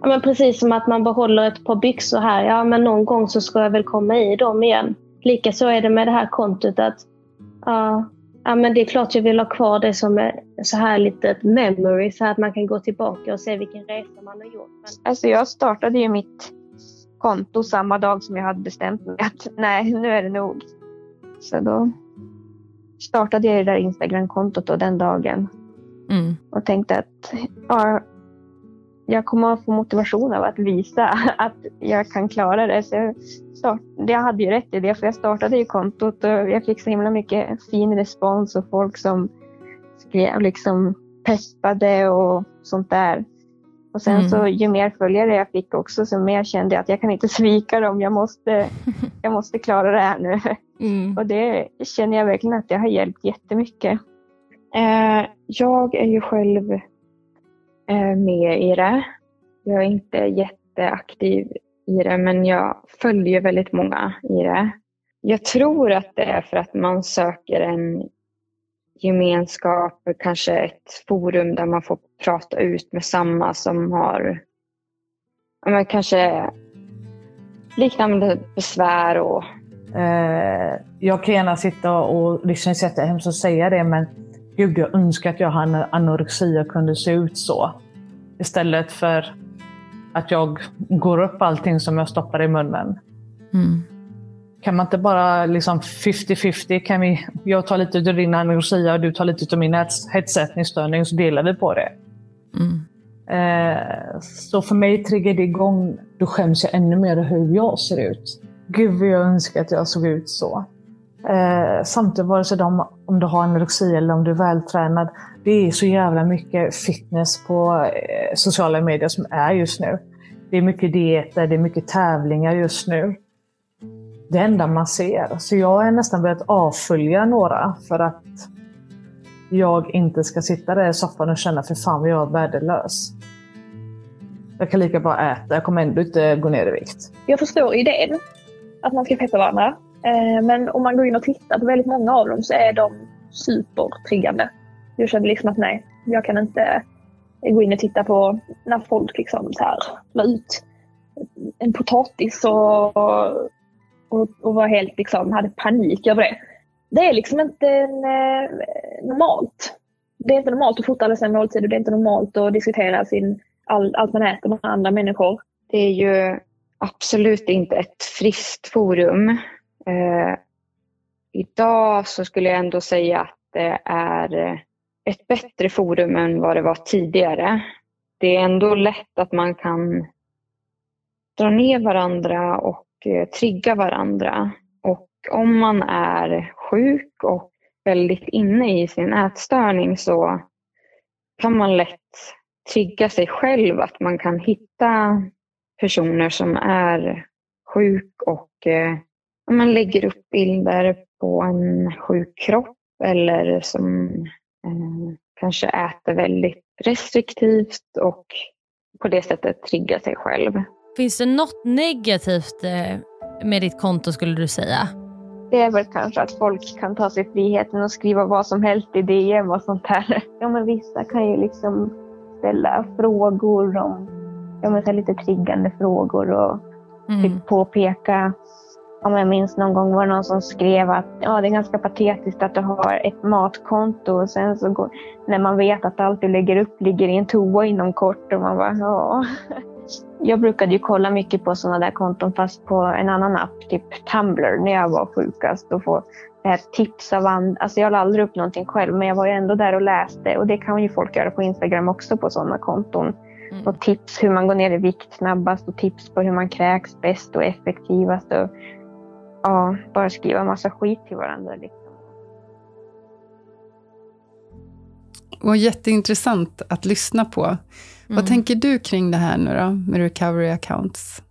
Ja, 0.00 0.08
men 0.08 0.20
precis 0.20 0.60
som 0.60 0.72
att 0.72 0.86
man 0.86 1.04
behåller 1.04 1.48
ett 1.48 1.64
par 1.64 1.76
byxor 1.76 2.18
här. 2.18 2.44
Ja, 2.44 2.64
men 2.64 2.84
någon 2.84 3.04
gång 3.04 3.28
så 3.28 3.40
ska 3.40 3.62
jag 3.62 3.70
väl 3.70 3.84
komma 3.84 4.18
i 4.18 4.36
dem 4.36 4.62
igen. 4.62 4.94
Likaså 5.22 5.66
är 5.66 5.80
det 5.80 5.90
med 5.90 6.06
det 6.06 6.12
här 6.12 6.26
kontot 6.26 6.78
att 6.78 6.98
ja, 7.66 8.04
ja, 8.44 8.54
men 8.54 8.74
det 8.74 8.80
är 8.80 8.84
klart 8.84 9.14
jag 9.14 9.22
vill 9.22 9.38
ha 9.38 9.48
kvar 9.48 9.78
det 9.78 9.94
som 9.94 10.18
är 10.18 10.40
så 10.62 10.76
här 10.76 10.98
litet 10.98 11.42
memory 11.42 12.12
så 12.12 12.24
att 12.24 12.38
man 12.38 12.52
kan 12.52 12.66
gå 12.66 12.80
tillbaka 12.80 13.32
och 13.32 13.40
se 13.40 13.56
vilken 13.56 13.84
resa 13.84 14.22
man 14.22 14.40
har 14.40 14.46
gjort. 14.46 14.70
Men... 14.82 15.10
Alltså 15.10 15.28
jag 15.28 15.48
startade 15.48 15.98
ju 15.98 16.08
mitt 16.08 16.52
konto 17.24 17.62
samma 17.62 17.98
dag 17.98 18.22
som 18.22 18.36
jag 18.36 18.44
hade 18.44 18.60
bestämt 18.60 19.06
mig 19.06 19.16
att 19.18 19.46
nej, 19.56 19.92
nu 19.92 20.08
är 20.08 20.22
det 20.22 20.28
nog. 20.28 20.62
Så 21.40 21.60
då 21.60 21.90
startade 22.98 23.48
jag 23.48 23.56
det 23.56 23.72
där 23.72 23.78
Instagram-kontot 23.78 24.66
då 24.66 24.76
den 24.76 24.98
dagen 24.98 25.48
Mm. 26.10 26.36
och 26.50 26.64
tänkte 26.64 26.98
att 26.98 27.34
ja, 27.68 28.00
jag 29.06 29.24
kommer 29.24 29.52
att 29.52 29.64
få 29.64 29.72
motivation 29.72 30.34
av 30.34 30.44
att 30.44 30.58
visa 30.58 31.04
att 31.38 31.56
jag 31.80 32.10
kan 32.10 32.28
klara 32.28 32.66
det. 32.66 32.82
Så 32.82 32.96
jag, 32.96 33.16
start, 33.56 33.80
jag 33.96 34.20
hade 34.20 34.42
ju 34.42 34.50
rätt 34.50 34.74
i 34.74 34.80
det, 34.80 34.94
för 34.94 35.06
jag 35.06 35.14
startade 35.14 35.56
ju 35.56 35.64
kontot 35.64 36.24
och 36.24 36.30
jag 36.30 36.64
fick 36.64 36.80
så 36.80 36.90
himla 36.90 37.10
mycket 37.10 37.62
fin 37.70 37.96
respons 37.96 38.56
och 38.56 38.70
folk 38.70 38.96
som 38.96 39.28
skrev 39.98 40.40
liksom 40.40 40.94
peppade 41.24 42.08
och 42.08 42.44
sånt 42.62 42.90
där. 42.90 43.24
Och 43.94 44.02
sen 44.02 44.16
Mm. 44.16 44.28
så 44.28 44.46
ju 44.46 44.68
mer 44.68 44.90
följare 44.98 45.34
jag 45.34 45.50
fick 45.50 45.74
också, 45.74 46.06
så 46.06 46.18
mer 46.18 46.44
kände 46.44 46.74
jag 46.74 46.80
att 46.82 46.88
jag 46.88 47.00
kan 47.00 47.10
inte 47.10 47.28
svika 47.38 47.80
dem. 47.80 48.00
Jag 48.00 48.12
måste, 48.12 48.66
jag 49.22 49.32
måste 49.32 49.58
klara 49.58 49.90
det 49.90 50.00
här 50.00 50.18
nu. 50.18 50.40
Mm. 50.80 51.18
Och 51.18 51.26
det 51.26 51.68
känner 51.84 52.16
jag 52.16 52.26
verkligen 52.26 52.58
att 52.58 52.68
det 52.68 52.76
har 52.76 52.88
hjälpt 52.88 53.24
jättemycket. 53.24 54.00
Eh, 54.74 55.26
jag 55.46 55.94
är 55.94 56.06
ju 56.06 56.20
själv 56.20 56.72
eh, 57.88 58.16
med 58.16 58.62
i 58.62 58.74
det. 58.74 59.04
Jag 59.64 59.82
är 59.82 59.86
inte 59.86 60.18
jätteaktiv 60.18 61.52
i 61.86 61.96
det, 61.96 62.18
men 62.18 62.44
jag 62.44 62.76
följer 63.02 63.40
väldigt 63.40 63.72
många 63.72 64.14
i 64.22 64.42
det. 64.42 64.70
Jag 65.20 65.44
tror 65.44 65.92
att 65.92 66.12
det 66.14 66.24
är 66.24 66.40
för 66.40 66.56
att 66.56 66.74
man 66.74 67.02
söker 67.02 67.60
en 67.60 68.08
gemenskap, 69.00 70.02
kanske 70.18 70.56
ett 70.56 71.04
forum 71.08 71.54
där 71.54 71.66
man 71.66 71.82
får 71.82 71.98
prata 72.24 72.60
ut 72.60 72.92
med 72.92 73.04
samma 73.04 73.54
som 73.54 73.92
har 73.92 74.40
men 75.66 75.86
kanske 75.86 76.50
liknande 77.76 78.38
besvär 78.54 79.18
och 79.18 79.44
Eh, 79.94 80.80
jag 80.98 81.24
kan 81.24 81.34
gärna 81.34 81.56
sitta 81.56 81.92
och 81.92 82.46
det 82.46 82.54
känns 82.54 82.82
jättehemskt 82.82 83.26
att 83.26 83.34
säga 83.34 83.70
det, 83.70 83.84
men 83.84 84.06
gud, 84.56 84.78
jag 84.78 84.94
önskar 84.94 85.30
att 85.30 85.40
jag 85.40 85.50
hade 85.50 85.84
anorexi 85.84 86.58
och 86.58 86.68
kunde 86.68 86.96
se 86.96 87.12
ut 87.12 87.38
så. 87.38 87.80
Istället 88.38 88.92
för 88.92 89.34
att 90.12 90.30
jag 90.30 90.58
går 90.78 91.22
upp 91.22 91.42
allting 91.42 91.80
som 91.80 91.98
jag 91.98 92.08
stoppar 92.08 92.42
i 92.42 92.48
munnen. 92.48 92.98
Mm. 93.52 93.82
Kan 94.64 94.76
man 94.76 94.86
inte 94.86 94.98
bara 94.98 95.46
liksom 95.46 95.80
50-50? 95.80 96.80
Kan 96.80 97.00
vi, 97.00 97.26
jag 97.44 97.66
tar 97.66 97.78
lite 97.78 97.98
av 97.98 98.04
din 98.04 98.34
anorexia 98.34 98.94
och 98.94 99.00
du 99.00 99.12
tar 99.12 99.24
lite 99.24 99.54
av 99.56 99.58
min 99.58 99.74
hetsättningsstörning 100.12 101.04
så 101.04 101.16
delar 101.16 101.42
vi 101.42 101.54
på 101.54 101.74
det. 101.74 101.92
Mm. 102.56 102.80
Eh, 103.26 104.20
så 104.20 104.62
för 104.62 104.74
mig 104.74 105.04
triggar 105.04 105.34
det 105.34 105.42
igång, 105.42 105.98
då 106.18 106.26
skäms 106.26 106.64
jag 106.64 106.74
ännu 106.74 106.96
mer 106.96 107.16
hur 107.16 107.54
jag 107.54 107.78
ser 107.78 108.10
ut. 108.10 108.42
Gud 108.66 109.00
vad 109.00 109.08
jag 109.08 109.22
önskar 109.22 109.60
att 109.60 109.70
jag 109.70 109.88
såg 109.88 110.06
ut 110.06 110.28
så. 110.28 110.64
Eh, 111.28 111.84
samtidigt, 111.84 112.28
vare 112.28 112.44
sig 112.44 112.58
de, 112.58 112.88
om 113.06 113.20
du 113.20 113.26
har 113.26 113.42
anorexi 113.42 113.96
eller 113.96 114.14
om 114.14 114.24
du 114.24 114.30
är 114.30 114.34
vältränad, 114.34 115.08
det 115.44 115.50
är 115.50 115.70
så 115.70 115.86
jävla 115.86 116.24
mycket 116.24 116.74
fitness 116.74 117.46
på 117.46 117.84
eh, 117.84 118.34
sociala 118.34 118.80
medier 118.80 119.08
som 119.08 119.26
är 119.30 119.52
just 119.52 119.80
nu. 119.80 119.98
Det 120.50 120.56
är 120.56 120.62
mycket 120.62 120.92
dieter, 120.92 121.46
det 121.46 121.54
är 121.54 121.58
mycket 121.58 121.88
tävlingar 121.88 122.54
just 122.54 122.88
nu. 122.88 123.16
Det 124.28 124.38
enda 124.38 124.66
man 124.66 124.86
ser. 124.86 125.38
Så 125.38 125.56
jag 125.56 125.68
har 125.68 125.90
nästan 125.90 126.22
börjat 126.22 126.42
avfölja 126.46 127.24
några 127.24 127.76
för 127.88 127.98
att 127.98 128.24
jag 129.50 129.94
inte 129.94 130.24
ska 130.24 130.42
sitta 130.42 130.74
där 130.74 130.88
i 130.88 130.94
soffan 130.94 131.30
och 131.30 131.38
känna 131.38 131.62
för 131.62 131.74
fan 131.74 132.00
vad 132.00 132.10
jag 132.10 132.28
är 132.28 132.32
värdelös. 132.32 133.12
Jag 134.58 134.70
kan 134.70 134.80
lika 134.80 135.00
bra 135.00 135.32
äta, 135.32 135.54
jag 135.54 135.64
kommer 135.64 135.82
ändå 135.82 136.00
inte 136.00 136.36
gå 136.36 136.48
ner 136.48 136.66
i 136.66 136.70
vikt. 136.70 137.12
Jag 137.26 137.38
förstår 137.38 137.74
idén 137.74 138.18
att 138.82 138.92
man 138.92 139.04
ska 139.04 139.16
peppa 139.16 139.38
varandra. 139.38 139.76
Eh, 140.04 140.44
men 140.44 140.68
om 140.68 140.82
man 140.82 140.96
går 140.96 141.06
in 141.06 141.16
och 141.16 141.22
tittar 141.22 141.58
på 141.58 141.66
väldigt 141.66 141.86
många 141.86 142.14
av 142.14 142.28
dem 142.28 142.42
så 142.42 142.54
är 142.54 142.72
de 142.72 142.92
supertriggande. 143.30 144.50
Jag 144.96 145.08
känner 145.08 145.28
liksom 145.28 145.50
att 145.50 145.56
nej, 145.56 145.86
jag 146.06 146.24
kan 146.24 146.38
inte 146.38 146.82
gå 147.42 147.62
in 147.62 147.72
och 147.72 147.78
titta 147.78 148.04
på 148.04 148.38
när 148.64 148.78
folk 148.78 149.18
liksom 149.18 149.52
så 149.52 149.64
här 149.64 149.78
la 150.12 150.24
ut 150.24 150.64
en 151.58 151.72
potatis 151.72 152.44
och, 152.44 152.96
och, 154.14 154.28
och 154.40 154.54
var 154.54 154.68
helt 154.68 154.98
liksom, 154.98 155.32
hade 155.32 155.48
panik 155.48 156.06
över 156.06 156.22
det. 156.22 156.38
Det 156.90 157.00
är 157.00 157.12
liksom 157.12 157.40
inte 157.40 157.68
en, 157.68 158.04
eh, 158.04 158.50
normalt. 159.02 159.78
Det 160.18 160.34
är 160.34 160.38
inte 160.38 160.50
normalt 160.50 160.80
att 160.80 160.86
fota 160.86 161.04
alla 161.04 161.16
sina 161.16 161.38
måltider. 161.38 161.68
Det 161.68 161.76
är 161.76 161.78
inte 161.78 161.90
normalt 161.90 162.36
att 162.36 162.52
diskutera 162.52 163.04
sin, 163.04 163.40
all, 163.64 163.94
allt 163.96 164.12
man 164.12 164.22
äter 164.22 164.48
med 164.48 164.58
andra 164.62 164.90
människor. 164.90 165.40
Det 165.70 165.78
är 165.78 165.90
ju 165.90 166.40
absolut 166.78 167.48
inte 167.48 167.76
ett 167.76 168.04
friskt 168.18 168.68
forum. 168.68 169.28
Eh, 169.86 170.38
idag 171.32 172.08
så 172.08 172.24
skulle 172.24 172.48
jag 172.48 172.58
ändå 172.58 172.80
säga 172.80 173.20
att 173.20 173.38
det 173.52 173.78
är 173.84 174.62
ett 175.04 175.26
bättre 175.26 175.68
forum 175.68 176.16
än 176.16 176.40
vad 176.40 176.56
det 176.56 176.62
var 176.62 176.74
tidigare. 176.74 177.62
Det 178.18 178.36
är 178.36 178.40
ändå 178.40 178.74
lätt 178.74 179.18
att 179.18 179.32
man 179.32 179.54
kan 179.54 180.06
dra 181.38 181.50
ner 181.50 181.80
varandra 181.80 182.58
och 182.58 182.86
Eh, 183.04 183.28
trigga 183.28 183.74
varandra. 183.74 184.50
Och 184.82 185.08
om 185.30 185.58
man 185.58 185.82
är 185.82 186.52
sjuk 186.56 187.24
och 187.24 187.50
väldigt 187.84 188.28
inne 188.28 188.82
i 188.82 188.88
sin 188.88 189.12
ätstörning 189.12 189.96
så 189.96 190.40
kan 191.42 191.56
man 191.56 191.76
lätt 191.76 192.00
trigga 192.72 193.08
sig 193.08 193.26
själv 193.26 193.80
att 193.80 194.00
man 194.00 194.18
kan 194.18 194.38
hitta 194.38 195.22
personer 195.80 196.30
som 196.30 196.56
är 196.56 197.26
sjuk 197.74 198.22
och 198.26 198.66
eh, 198.66 198.96
man 199.50 199.74
lägger 199.74 200.04
upp 200.04 200.30
bilder 200.30 200.96
på 201.20 201.42
en 201.42 201.92
sjuk 201.96 202.38
kropp 202.38 202.76
eller 203.04 203.60
som 203.60 204.08
eh, 204.66 205.14
kanske 205.34 205.66
äter 205.66 206.14
väldigt 206.14 206.64
restriktivt 206.84 207.96
och 208.00 208.26
på 209.00 209.08
det 209.08 209.22
sättet 209.22 209.62
triggar 209.62 209.98
sig 209.98 210.16
själv. 210.16 210.62
Finns 210.96 211.18
det 211.18 211.26
något 211.26 211.64
negativt 211.64 212.64
eh, 212.64 212.98
med 213.46 213.62
ditt 213.62 213.80
konto 213.80 214.12
skulle 214.12 214.34
du 214.34 214.48
säga? 214.48 214.88
Det 215.50 215.62
är 215.62 215.70
väl 215.70 215.84
kanske 215.84 216.20
att 216.20 216.32
folk 216.32 216.80
kan 216.80 216.96
ta 216.96 217.10
sig 217.10 217.32
friheten 217.32 217.82
och 217.82 217.90
skriva 217.90 218.24
vad 218.24 218.46
som 218.46 218.62
helst 218.62 218.88
i 218.94 219.02
DM 219.02 219.50
och 219.50 219.62
sånt 219.62 219.84
där. 219.88 220.22
Ja, 220.40 220.48
men 220.48 220.66
vissa 220.66 221.04
kan 221.04 221.30
ju 221.30 221.36
liksom 221.36 221.90
ställa 222.38 222.84
frågor 222.96 223.76
om 223.76 224.08
ja, 224.62 224.70
men 224.70 224.84
så 224.84 224.92
lite 224.92 225.14
triggande 225.14 225.72
frågor 225.78 226.30
och 226.30 226.58
mm. 227.08 227.22
typ 227.22 227.46
påpeka. 227.46 228.32
Om 229.02 229.12
jag 229.12 229.28
minns 229.28 229.56
någon 229.56 229.74
gång 229.74 229.94
var 229.94 230.06
det 230.06 230.12
någon 230.12 230.24
som 230.24 230.42
skrev 230.42 230.90
att 230.90 231.06
ja, 231.20 231.40
det 231.40 231.48
är 231.48 231.50
ganska 231.50 231.78
patetiskt 231.78 232.42
att 232.42 232.54
du 232.54 232.60
har 232.60 233.00
ett 233.04 233.22
matkonto 233.22 234.12
och 234.12 234.30
sen 234.30 234.56
så 234.56 234.70
går, 234.70 234.90
när 235.26 235.38
man 235.38 235.56
vet 235.56 235.84
att 235.84 236.00
allt 236.00 236.20
du 236.20 236.28
lägger 236.28 236.56
upp 236.56 236.80
ligger 236.80 237.08
i 237.08 237.16
en 237.16 237.26
toa 237.26 237.66
inom 237.66 237.92
kort 237.92 238.32
och 238.32 238.40
man 238.40 238.56
bara 238.56 238.74
ja. 238.74 239.24
Jag 240.20 240.40
brukade 240.40 240.72
ju 240.72 240.78
kolla 240.78 241.10
mycket 241.10 241.44
på 241.44 241.54
sådana 241.54 241.78
där 241.78 241.90
konton 241.90 242.32
fast 242.32 242.64
på 242.66 242.82
en 242.82 243.08
annan 243.08 243.36
app, 243.36 243.68
typ 243.70 244.06
Tumblr, 244.12 244.58
när 244.64 244.72
jag 244.72 244.88
var 244.88 245.06
sjukast 245.06 245.72
och 245.72 245.84
få 245.84 246.02
tips 246.72 247.12
av 247.12 247.26
andra. 247.26 247.56
Alltså 247.60 247.80
jag 247.80 247.92
la 247.92 247.98
aldrig 247.98 248.24
upp 248.24 248.36
någonting 248.36 248.66
själv 248.66 248.94
men 248.94 249.08
jag 249.08 249.14
var 249.14 249.26
ju 249.26 249.32
ändå 249.32 249.54
där 249.54 249.74
och 249.74 249.82
läste 249.82 250.36
och 250.38 250.46
det 250.46 250.58
kan 250.58 250.82
ju 250.82 250.88
folk 250.88 251.16
göra 251.16 251.30
på 251.30 251.42
Instagram 251.42 251.88
också 251.88 252.16
på 252.16 252.30
sådana 252.30 252.58
konton. 252.58 253.14
Mm. 253.50 253.66
Och 253.66 253.80
tips 253.80 254.22
hur 254.22 254.30
man 254.30 254.46
går 254.46 254.54
ner 254.54 254.70
i 254.70 254.76
vikt 254.76 255.12
snabbast 255.12 255.68
och 255.68 255.76
tips 255.76 256.10
på 256.10 256.20
hur 256.20 256.32
man 256.32 256.48
kräks 256.48 257.00
bäst 257.00 257.36
och 257.36 257.44
effektivast. 257.44 258.32
Och, 258.32 258.50
ja, 259.42 259.76
bara 259.94 260.10
skriva 260.10 260.44
massa 260.44 260.70
skit 260.70 260.98
till 261.08 261.16
varandra. 261.16 261.54
Liksom. 261.54 261.78
Och 265.42 265.56
jätteintressant 265.56 266.62
att 266.68 266.84
lyssna 266.84 267.24
på. 267.24 267.56
Mm. 268.06 268.16
Vad 268.16 268.26
tänker 268.26 268.54
du 268.54 268.78
kring 268.78 269.10
det 269.10 269.16
här 269.16 269.36
nu 269.36 269.56
då, 269.56 269.70
med 269.70 270.00
recovery 270.00 270.50
accounts? 270.50 271.22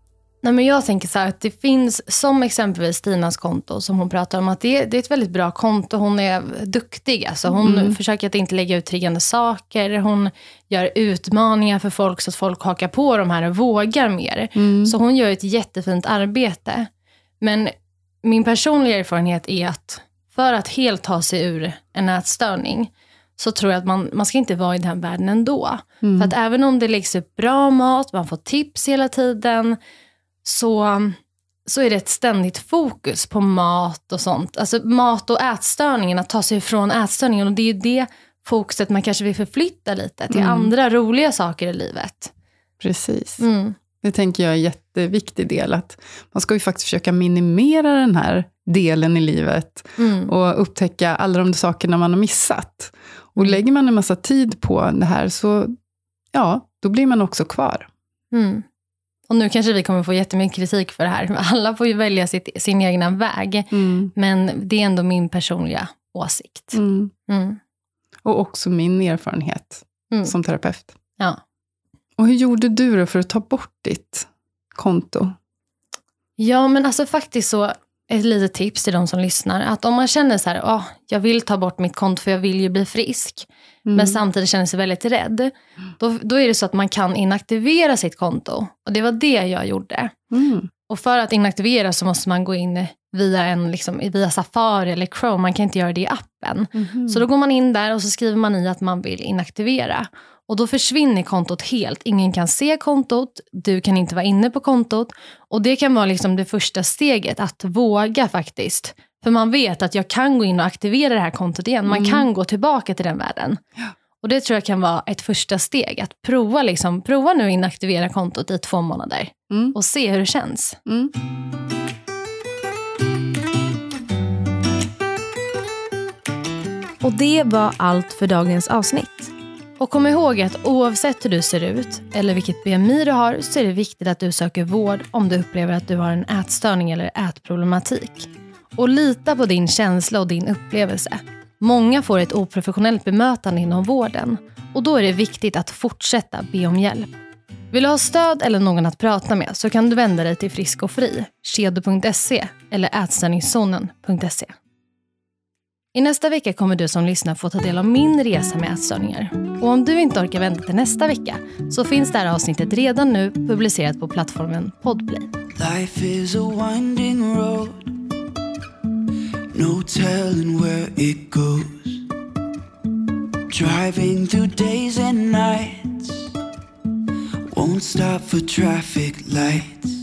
Nej, 0.43 0.53
men 0.53 0.65
jag 0.65 0.85
tänker 0.85 1.07
så 1.07 1.19
här 1.19 1.27
att 1.27 1.41
det 1.41 1.61
finns, 1.61 2.01
som 2.07 2.43
exempelvis 2.43 2.97
Stinas 2.97 3.37
konto 3.37 3.81
som 3.81 3.99
hon 3.99 4.09
pratar 4.09 4.37
om, 4.37 4.47
att 4.47 4.59
det, 4.59 4.85
det 4.85 4.97
är 4.97 4.99
ett 4.99 5.11
väldigt 5.11 5.29
bra 5.29 5.51
konto. 5.51 5.97
Hon 5.97 6.19
är 6.19 6.43
duktig. 6.65 7.25
Alltså 7.25 7.47
hon 7.47 7.77
mm. 7.77 7.95
försöker 7.95 8.27
att 8.27 8.35
inte 8.35 8.55
lägga 8.55 8.77
ut 8.77 8.85
triggande 8.85 9.19
saker. 9.19 9.97
Hon 9.97 10.29
gör 10.67 10.89
utmaningar 10.95 11.79
för 11.79 11.89
folk 11.89 12.21
så 12.21 12.29
att 12.29 12.35
folk 12.35 12.61
hakar 12.61 12.87
på 12.87 13.17
de 13.17 13.29
här 13.29 13.49
och 13.49 13.55
vågar 13.55 14.09
mer. 14.09 14.49
Mm. 14.53 14.85
Så 14.85 14.97
hon 14.97 15.15
gör 15.15 15.31
ett 15.31 15.43
jättefint 15.43 16.05
arbete. 16.05 16.85
Men 17.39 17.69
min 18.23 18.43
personliga 18.43 18.97
erfarenhet 18.97 19.49
är 19.49 19.67
att 19.67 20.01
för 20.35 20.53
att 20.53 20.67
helt 20.67 21.01
ta 21.01 21.21
sig 21.21 21.45
ur 21.45 21.71
en 21.93 22.09
ätstörning 22.09 22.91
så 23.35 23.51
tror 23.51 23.71
jag 23.71 23.79
att 23.79 23.85
man, 23.85 24.09
man 24.13 24.25
ska 24.25 24.37
inte 24.37 24.55
vara 24.55 24.75
i 24.75 24.79
den 24.79 25.01
världen 25.01 25.29
ändå. 25.29 25.79
Mm. 26.01 26.19
För 26.19 26.27
att 26.27 26.33
även 26.33 26.63
om 26.63 26.79
det 26.79 26.87
läggs 26.87 27.15
upp 27.15 27.35
bra 27.35 27.69
mat, 27.69 28.13
man 28.13 28.27
får 28.27 28.37
tips 28.37 28.87
hela 28.87 29.09
tiden, 29.09 29.77
så, 30.43 31.01
så 31.65 31.81
är 31.81 31.89
det 31.89 31.95
ett 31.95 32.09
ständigt 32.09 32.57
fokus 32.57 33.27
på 33.27 33.41
mat 33.41 34.11
och 34.11 34.21
sånt. 34.21 34.57
Alltså 34.57 34.79
mat 34.83 35.29
och 35.29 35.41
ätstörningen, 35.41 36.19
att 36.19 36.29
ta 36.29 36.41
sig 36.41 36.57
ifrån 36.57 36.91
ätstörningen. 36.91 37.47
Och 37.47 37.53
det 37.53 37.69
är 37.69 37.73
det 37.73 38.05
fokuset 38.45 38.89
man 38.89 39.01
kanske 39.01 39.23
vill 39.23 39.35
förflytta 39.35 39.93
lite 39.93 40.27
till 40.27 40.41
mm. 40.41 40.51
andra 40.51 40.89
roliga 40.89 41.31
saker 41.31 41.67
i 41.67 41.73
livet. 41.73 42.33
Precis. 42.81 43.39
Mm. 43.39 43.73
Det 44.01 44.11
tänker 44.11 44.43
jag 44.43 44.51
är 44.51 44.55
en 44.55 44.61
jätteviktig 44.61 45.47
del. 45.47 45.73
Att 45.73 45.97
man 46.31 46.41
ska 46.41 46.53
ju 46.53 46.59
faktiskt 46.59 46.83
försöka 46.83 47.11
minimera 47.11 47.93
den 47.93 48.15
här 48.15 48.47
delen 48.65 49.17
i 49.17 49.21
livet 49.21 49.87
mm. 49.97 50.29
och 50.29 50.61
upptäcka 50.61 51.15
alla 51.15 51.39
de 51.39 51.53
sakerna 51.53 51.97
man 51.97 52.11
har 52.11 52.19
missat. 52.19 52.91
Och 53.33 53.41
mm. 53.41 53.51
lägger 53.51 53.71
man 53.71 53.87
en 53.87 53.93
massa 53.93 54.15
tid 54.15 54.61
på 54.61 54.91
det 54.91 55.05
här 55.05 55.29
så, 55.29 55.67
ja, 56.31 56.69
då 56.81 56.89
blir 56.89 57.07
man 57.07 57.21
också 57.21 57.45
kvar. 57.45 57.87
Mm. 58.33 58.63
Och 59.29 59.35
nu 59.35 59.49
kanske 59.49 59.73
vi 59.73 59.83
kommer 59.83 60.03
få 60.03 60.13
jättemycket 60.13 60.55
kritik 60.55 60.91
för 60.91 61.03
det 61.03 61.09
här. 61.09 61.35
Alla 61.53 61.75
får 61.75 61.87
ju 61.87 61.93
välja 61.93 62.27
sitt, 62.27 62.49
sin 62.55 62.81
egna 62.81 63.09
väg. 63.09 63.67
Mm. 63.71 64.11
Men 64.15 64.51
det 64.67 64.81
är 64.81 64.85
ändå 64.85 65.03
min 65.03 65.29
personliga 65.29 65.89
åsikt. 66.13 66.73
Mm. 66.73 67.09
Mm. 67.29 67.59
Och 68.21 68.39
också 68.39 68.69
min 68.69 69.01
erfarenhet 69.01 69.85
mm. 70.11 70.25
som 70.25 70.43
terapeut. 70.43 70.95
Ja. 71.17 71.39
Och 72.17 72.27
hur 72.27 72.33
gjorde 72.33 72.69
du 72.69 72.97
då 72.99 73.05
för 73.05 73.19
att 73.19 73.29
ta 73.29 73.39
bort 73.39 73.73
ditt 73.81 74.27
konto? 74.75 75.31
Ja, 76.35 76.67
men 76.67 76.85
alltså 76.85 77.05
faktiskt 77.05 77.49
så 77.49 77.71
ett 78.19 78.25
litet 78.25 78.53
tips 78.53 78.83
till 78.83 78.93
de 78.93 79.07
som 79.07 79.19
lyssnar. 79.19 79.61
Att 79.61 79.85
om 79.85 79.93
man 79.93 80.07
känner 80.07 80.37
så 80.37 80.49
här, 80.49 80.61
oh, 80.61 80.83
jag 81.07 81.19
vill 81.19 81.41
ta 81.41 81.57
bort 81.57 81.79
mitt 81.79 81.95
konto 81.95 82.21
för 82.21 82.31
jag 82.31 82.39
vill 82.39 82.61
ju 82.61 82.69
bli 82.69 82.85
frisk. 82.85 83.47
Mm. 83.85 83.95
Men 83.95 84.07
samtidigt 84.07 84.49
känner 84.49 84.65
sig 84.65 84.77
väldigt 84.77 85.05
rädd. 85.05 85.51
Då, 85.99 86.17
då 86.21 86.35
är 86.35 86.47
det 86.47 86.53
så 86.53 86.65
att 86.65 86.73
man 86.73 86.89
kan 86.89 87.15
inaktivera 87.15 87.97
sitt 87.97 88.17
konto. 88.17 88.67
Och 88.85 88.93
det 88.93 89.01
var 89.01 89.11
det 89.11 89.47
jag 89.47 89.67
gjorde. 89.67 90.09
Mm. 90.31 90.69
Och 90.89 90.99
för 90.99 91.17
att 91.17 91.33
inaktivera 91.33 91.93
så 91.93 92.05
måste 92.05 92.29
man 92.29 92.43
gå 92.43 92.55
in 92.55 92.85
via, 93.11 93.43
en, 93.43 93.71
liksom, 93.71 94.01
via 94.13 94.29
Safari 94.29 94.91
eller 94.91 95.05
Chrome. 95.05 95.37
Man 95.37 95.53
kan 95.53 95.63
inte 95.63 95.79
göra 95.79 95.93
det 95.93 96.01
i 96.01 96.07
appen. 96.07 96.67
Mhm. 96.73 97.09
Så 97.09 97.19
då 97.19 97.27
går 97.27 97.37
man 97.37 97.51
in 97.51 97.73
där 97.73 97.93
och 97.93 98.01
så 98.01 98.09
skriver 98.09 98.37
man 98.37 98.55
i 98.55 98.67
att 98.67 98.81
man 98.81 99.01
vill 99.01 99.21
inaktivera. 99.21 100.07
Och 100.53 100.57
då 100.57 100.67
försvinner 100.67 101.23
kontot 101.23 101.61
helt. 101.61 102.01
Ingen 102.03 102.31
kan 102.31 102.47
se 102.47 102.77
kontot, 102.77 103.39
du 103.51 103.81
kan 103.81 103.97
inte 103.97 104.15
vara 104.15 104.25
inne 104.25 104.49
på 104.49 104.59
kontot. 104.59 105.07
Och 105.49 105.61
det 105.61 105.75
kan 105.75 105.95
vara 105.95 106.05
liksom 106.05 106.35
det 106.35 106.45
första 106.45 106.83
steget, 106.83 107.39
att 107.39 107.63
våga 107.63 108.27
faktiskt. 108.27 108.95
För 109.23 109.31
man 109.31 109.51
vet 109.51 109.81
att 109.81 109.95
jag 109.95 110.07
kan 110.07 110.37
gå 110.37 110.45
in 110.45 110.59
och 110.59 110.65
aktivera 110.65 111.13
det 111.13 111.19
här 111.19 111.31
kontot 111.31 111.67
igen. 111.67 111.87
Man 111.87 111.97
Mm. 111.97 112.09
kan 112.09 112.33
gå 112.33 112.43
tillbaka 112.43 112.93
till 112.93 113.05
den 113.05 113.17
världen. 113.17 113.57
Och 114.21 114.29
det 114.29 114.41
tror 114.41 114.55
jag 114.55 114.63
kan 114.65 114.81
vara 114.81 115.03
ett 115.05 115.21
första 115.21 115.59
steg. 115.59 115.99
Att 116.01 116.21
prova, 116.27 116.63
liksom, 116.63 117.01
prova 117.01 117.33
nu 117.33 117.43
att 117.45 117.51
inaktivera 117.51 118.09
kontot 118.09 118.51
i 118.51 118.57
två 118.57 118.81
månader. 118.81 119.29
Mm. 119.51 119.71
Och 119.75 119.85
se 119.85 120.11
hur 120.11 120.19
det 120.19 120.25
känns. 120.25 120.77
Mm. 120.89 121.11
Och 127.01 127.13
det 127.13 127.43
var 127.45 127.73
allt 127.77 128.13
för 128.13 128.27
dagens 128.27 128.67
avsnitt. 128.67 129.32
Och 129.83 129.89
kom 129.89 130.07
ihåg 130.07 130.41
att 130.41 130.65
oavsett 130.65 131.25
hur 131.25 131.29
du 131.29 131.41
ser 131.41 131.61
ut 131.61 132.01
eller 132.13 132.33
vilket 132.33 132.63
BMI 132.63 133.05
du 133.05 133.11
har 133.11 133.37
så 133.41 133.59
är 133.59 133.63
det 133.63 133.71
viktigt 133.71 134.07
att 134.07 134.19
du 134.19 134.31
söker 134.31 134.63
vård 134.63 134.99
om 135.11 135.29
du 135.29 135.39
upplever 135.39 135.73
att 135.73 135.87
du 135.87 135.97
har 135.97 136.11
en 136.11 136.23
ätstörning 136.23 136.91
eller 136.91 137.11
ätproblematik. 137.29 138.29
Och 138.77 138.89
lita 138.89 139.35
på 139.35 139.45
din 139.45 139.67
känsla 139.67 140.19
och 140.19 140.27
din 140.27 140.47
upplevelse. 140.47 141.19
Många 141.59 142.01
får 142.01 142.19
ett 142.19 142.33
oprofessionellt 142.33 143.03
bemötande 143.03 143.61
inom 143.61 143.83
vården 143.83 144.37
och 144.73 144.83
då 144.83 144.95
är 144.95 145.03
det 145.03 145.11
viktigt 145.11 145.55
att 145.55 145.69
fortsätta 145.69 146.45
be 146.51 146.67
om 146.67 146.79
hjälp. 146.79 147.09
Vill 147.71 147.83
du 147.83 147.89
ha 147.89 147.97
stöd 147.97 148.41
eller 148.41 148.59
någon 148.59 148.85
att 148.85 148.97
prata 148.97 149.35
med 149.35 149.57
så 149.57 149.69
kan 149.69 149.89
du 149.89 149.95
vända 149.95 150.23
dig 150.23 150.35
till 150.35 150.51
Frisk 150.51 150.83
och 150.83 150.91
Fri, 150.91 151.25
kedo.se 151.43 152.47
eller 152.71 153.03
ätstörningszonen.se. 153.03 154.45
I 155.95 156.01
nästa 156.01 156.29
vecka 156.29 156.53
kommer 156.53 156.75
du 156.75 156.87
som 156.87 157.05
lyssnar 157.05 157.35
få 157.35 157.49
ta 157.49 157.59
del 157.59 157.77
av 157.77 157.85
min 157.85 158.23
resa 158.23 158.57
med 158.57 158.73
ätstörningar. 158.73 159.29
Och 159.61 159.67
om 159.67 159.85
du 159.85 160.01
inte 160.01 160.19
orkar 160.19 160.39
vänta 160.39 160.63
till 160.63 160.75
nästa 160.75 161.07
vecka 161.07 161.35
så 161.69 161.83
finns 161.83 162.11
det 162.11 162.17
här 162.17 162.33
avsnittet 162.33 162.73
redan 162.73 163.13
nu 163.13 163.31
publicerat 163.31 163.99
på 163.99 164.07
plattformen 164.07 164.71
Podplay. 164.81 165.19
Life 165.47 166.05
is 166.05 166.35
a 166.35 166.39
winding 166.39 167.35
road, 167.35 167.69
no 169.53 169.81
telling 169.81 170.61
where 170.61 170.87
it 170.95 171.29
goes. 171.29 171.63
Driving 173.59 174.27
through 174.27 174.55
days 174.55 174.99
and 174.99 175.31
nights, 175.31 176.11
won't 177.55 177.83
stop 177.83 178.21
for 178.21 178.39
traffic 178.39 179.15
lights. 179.27 180.02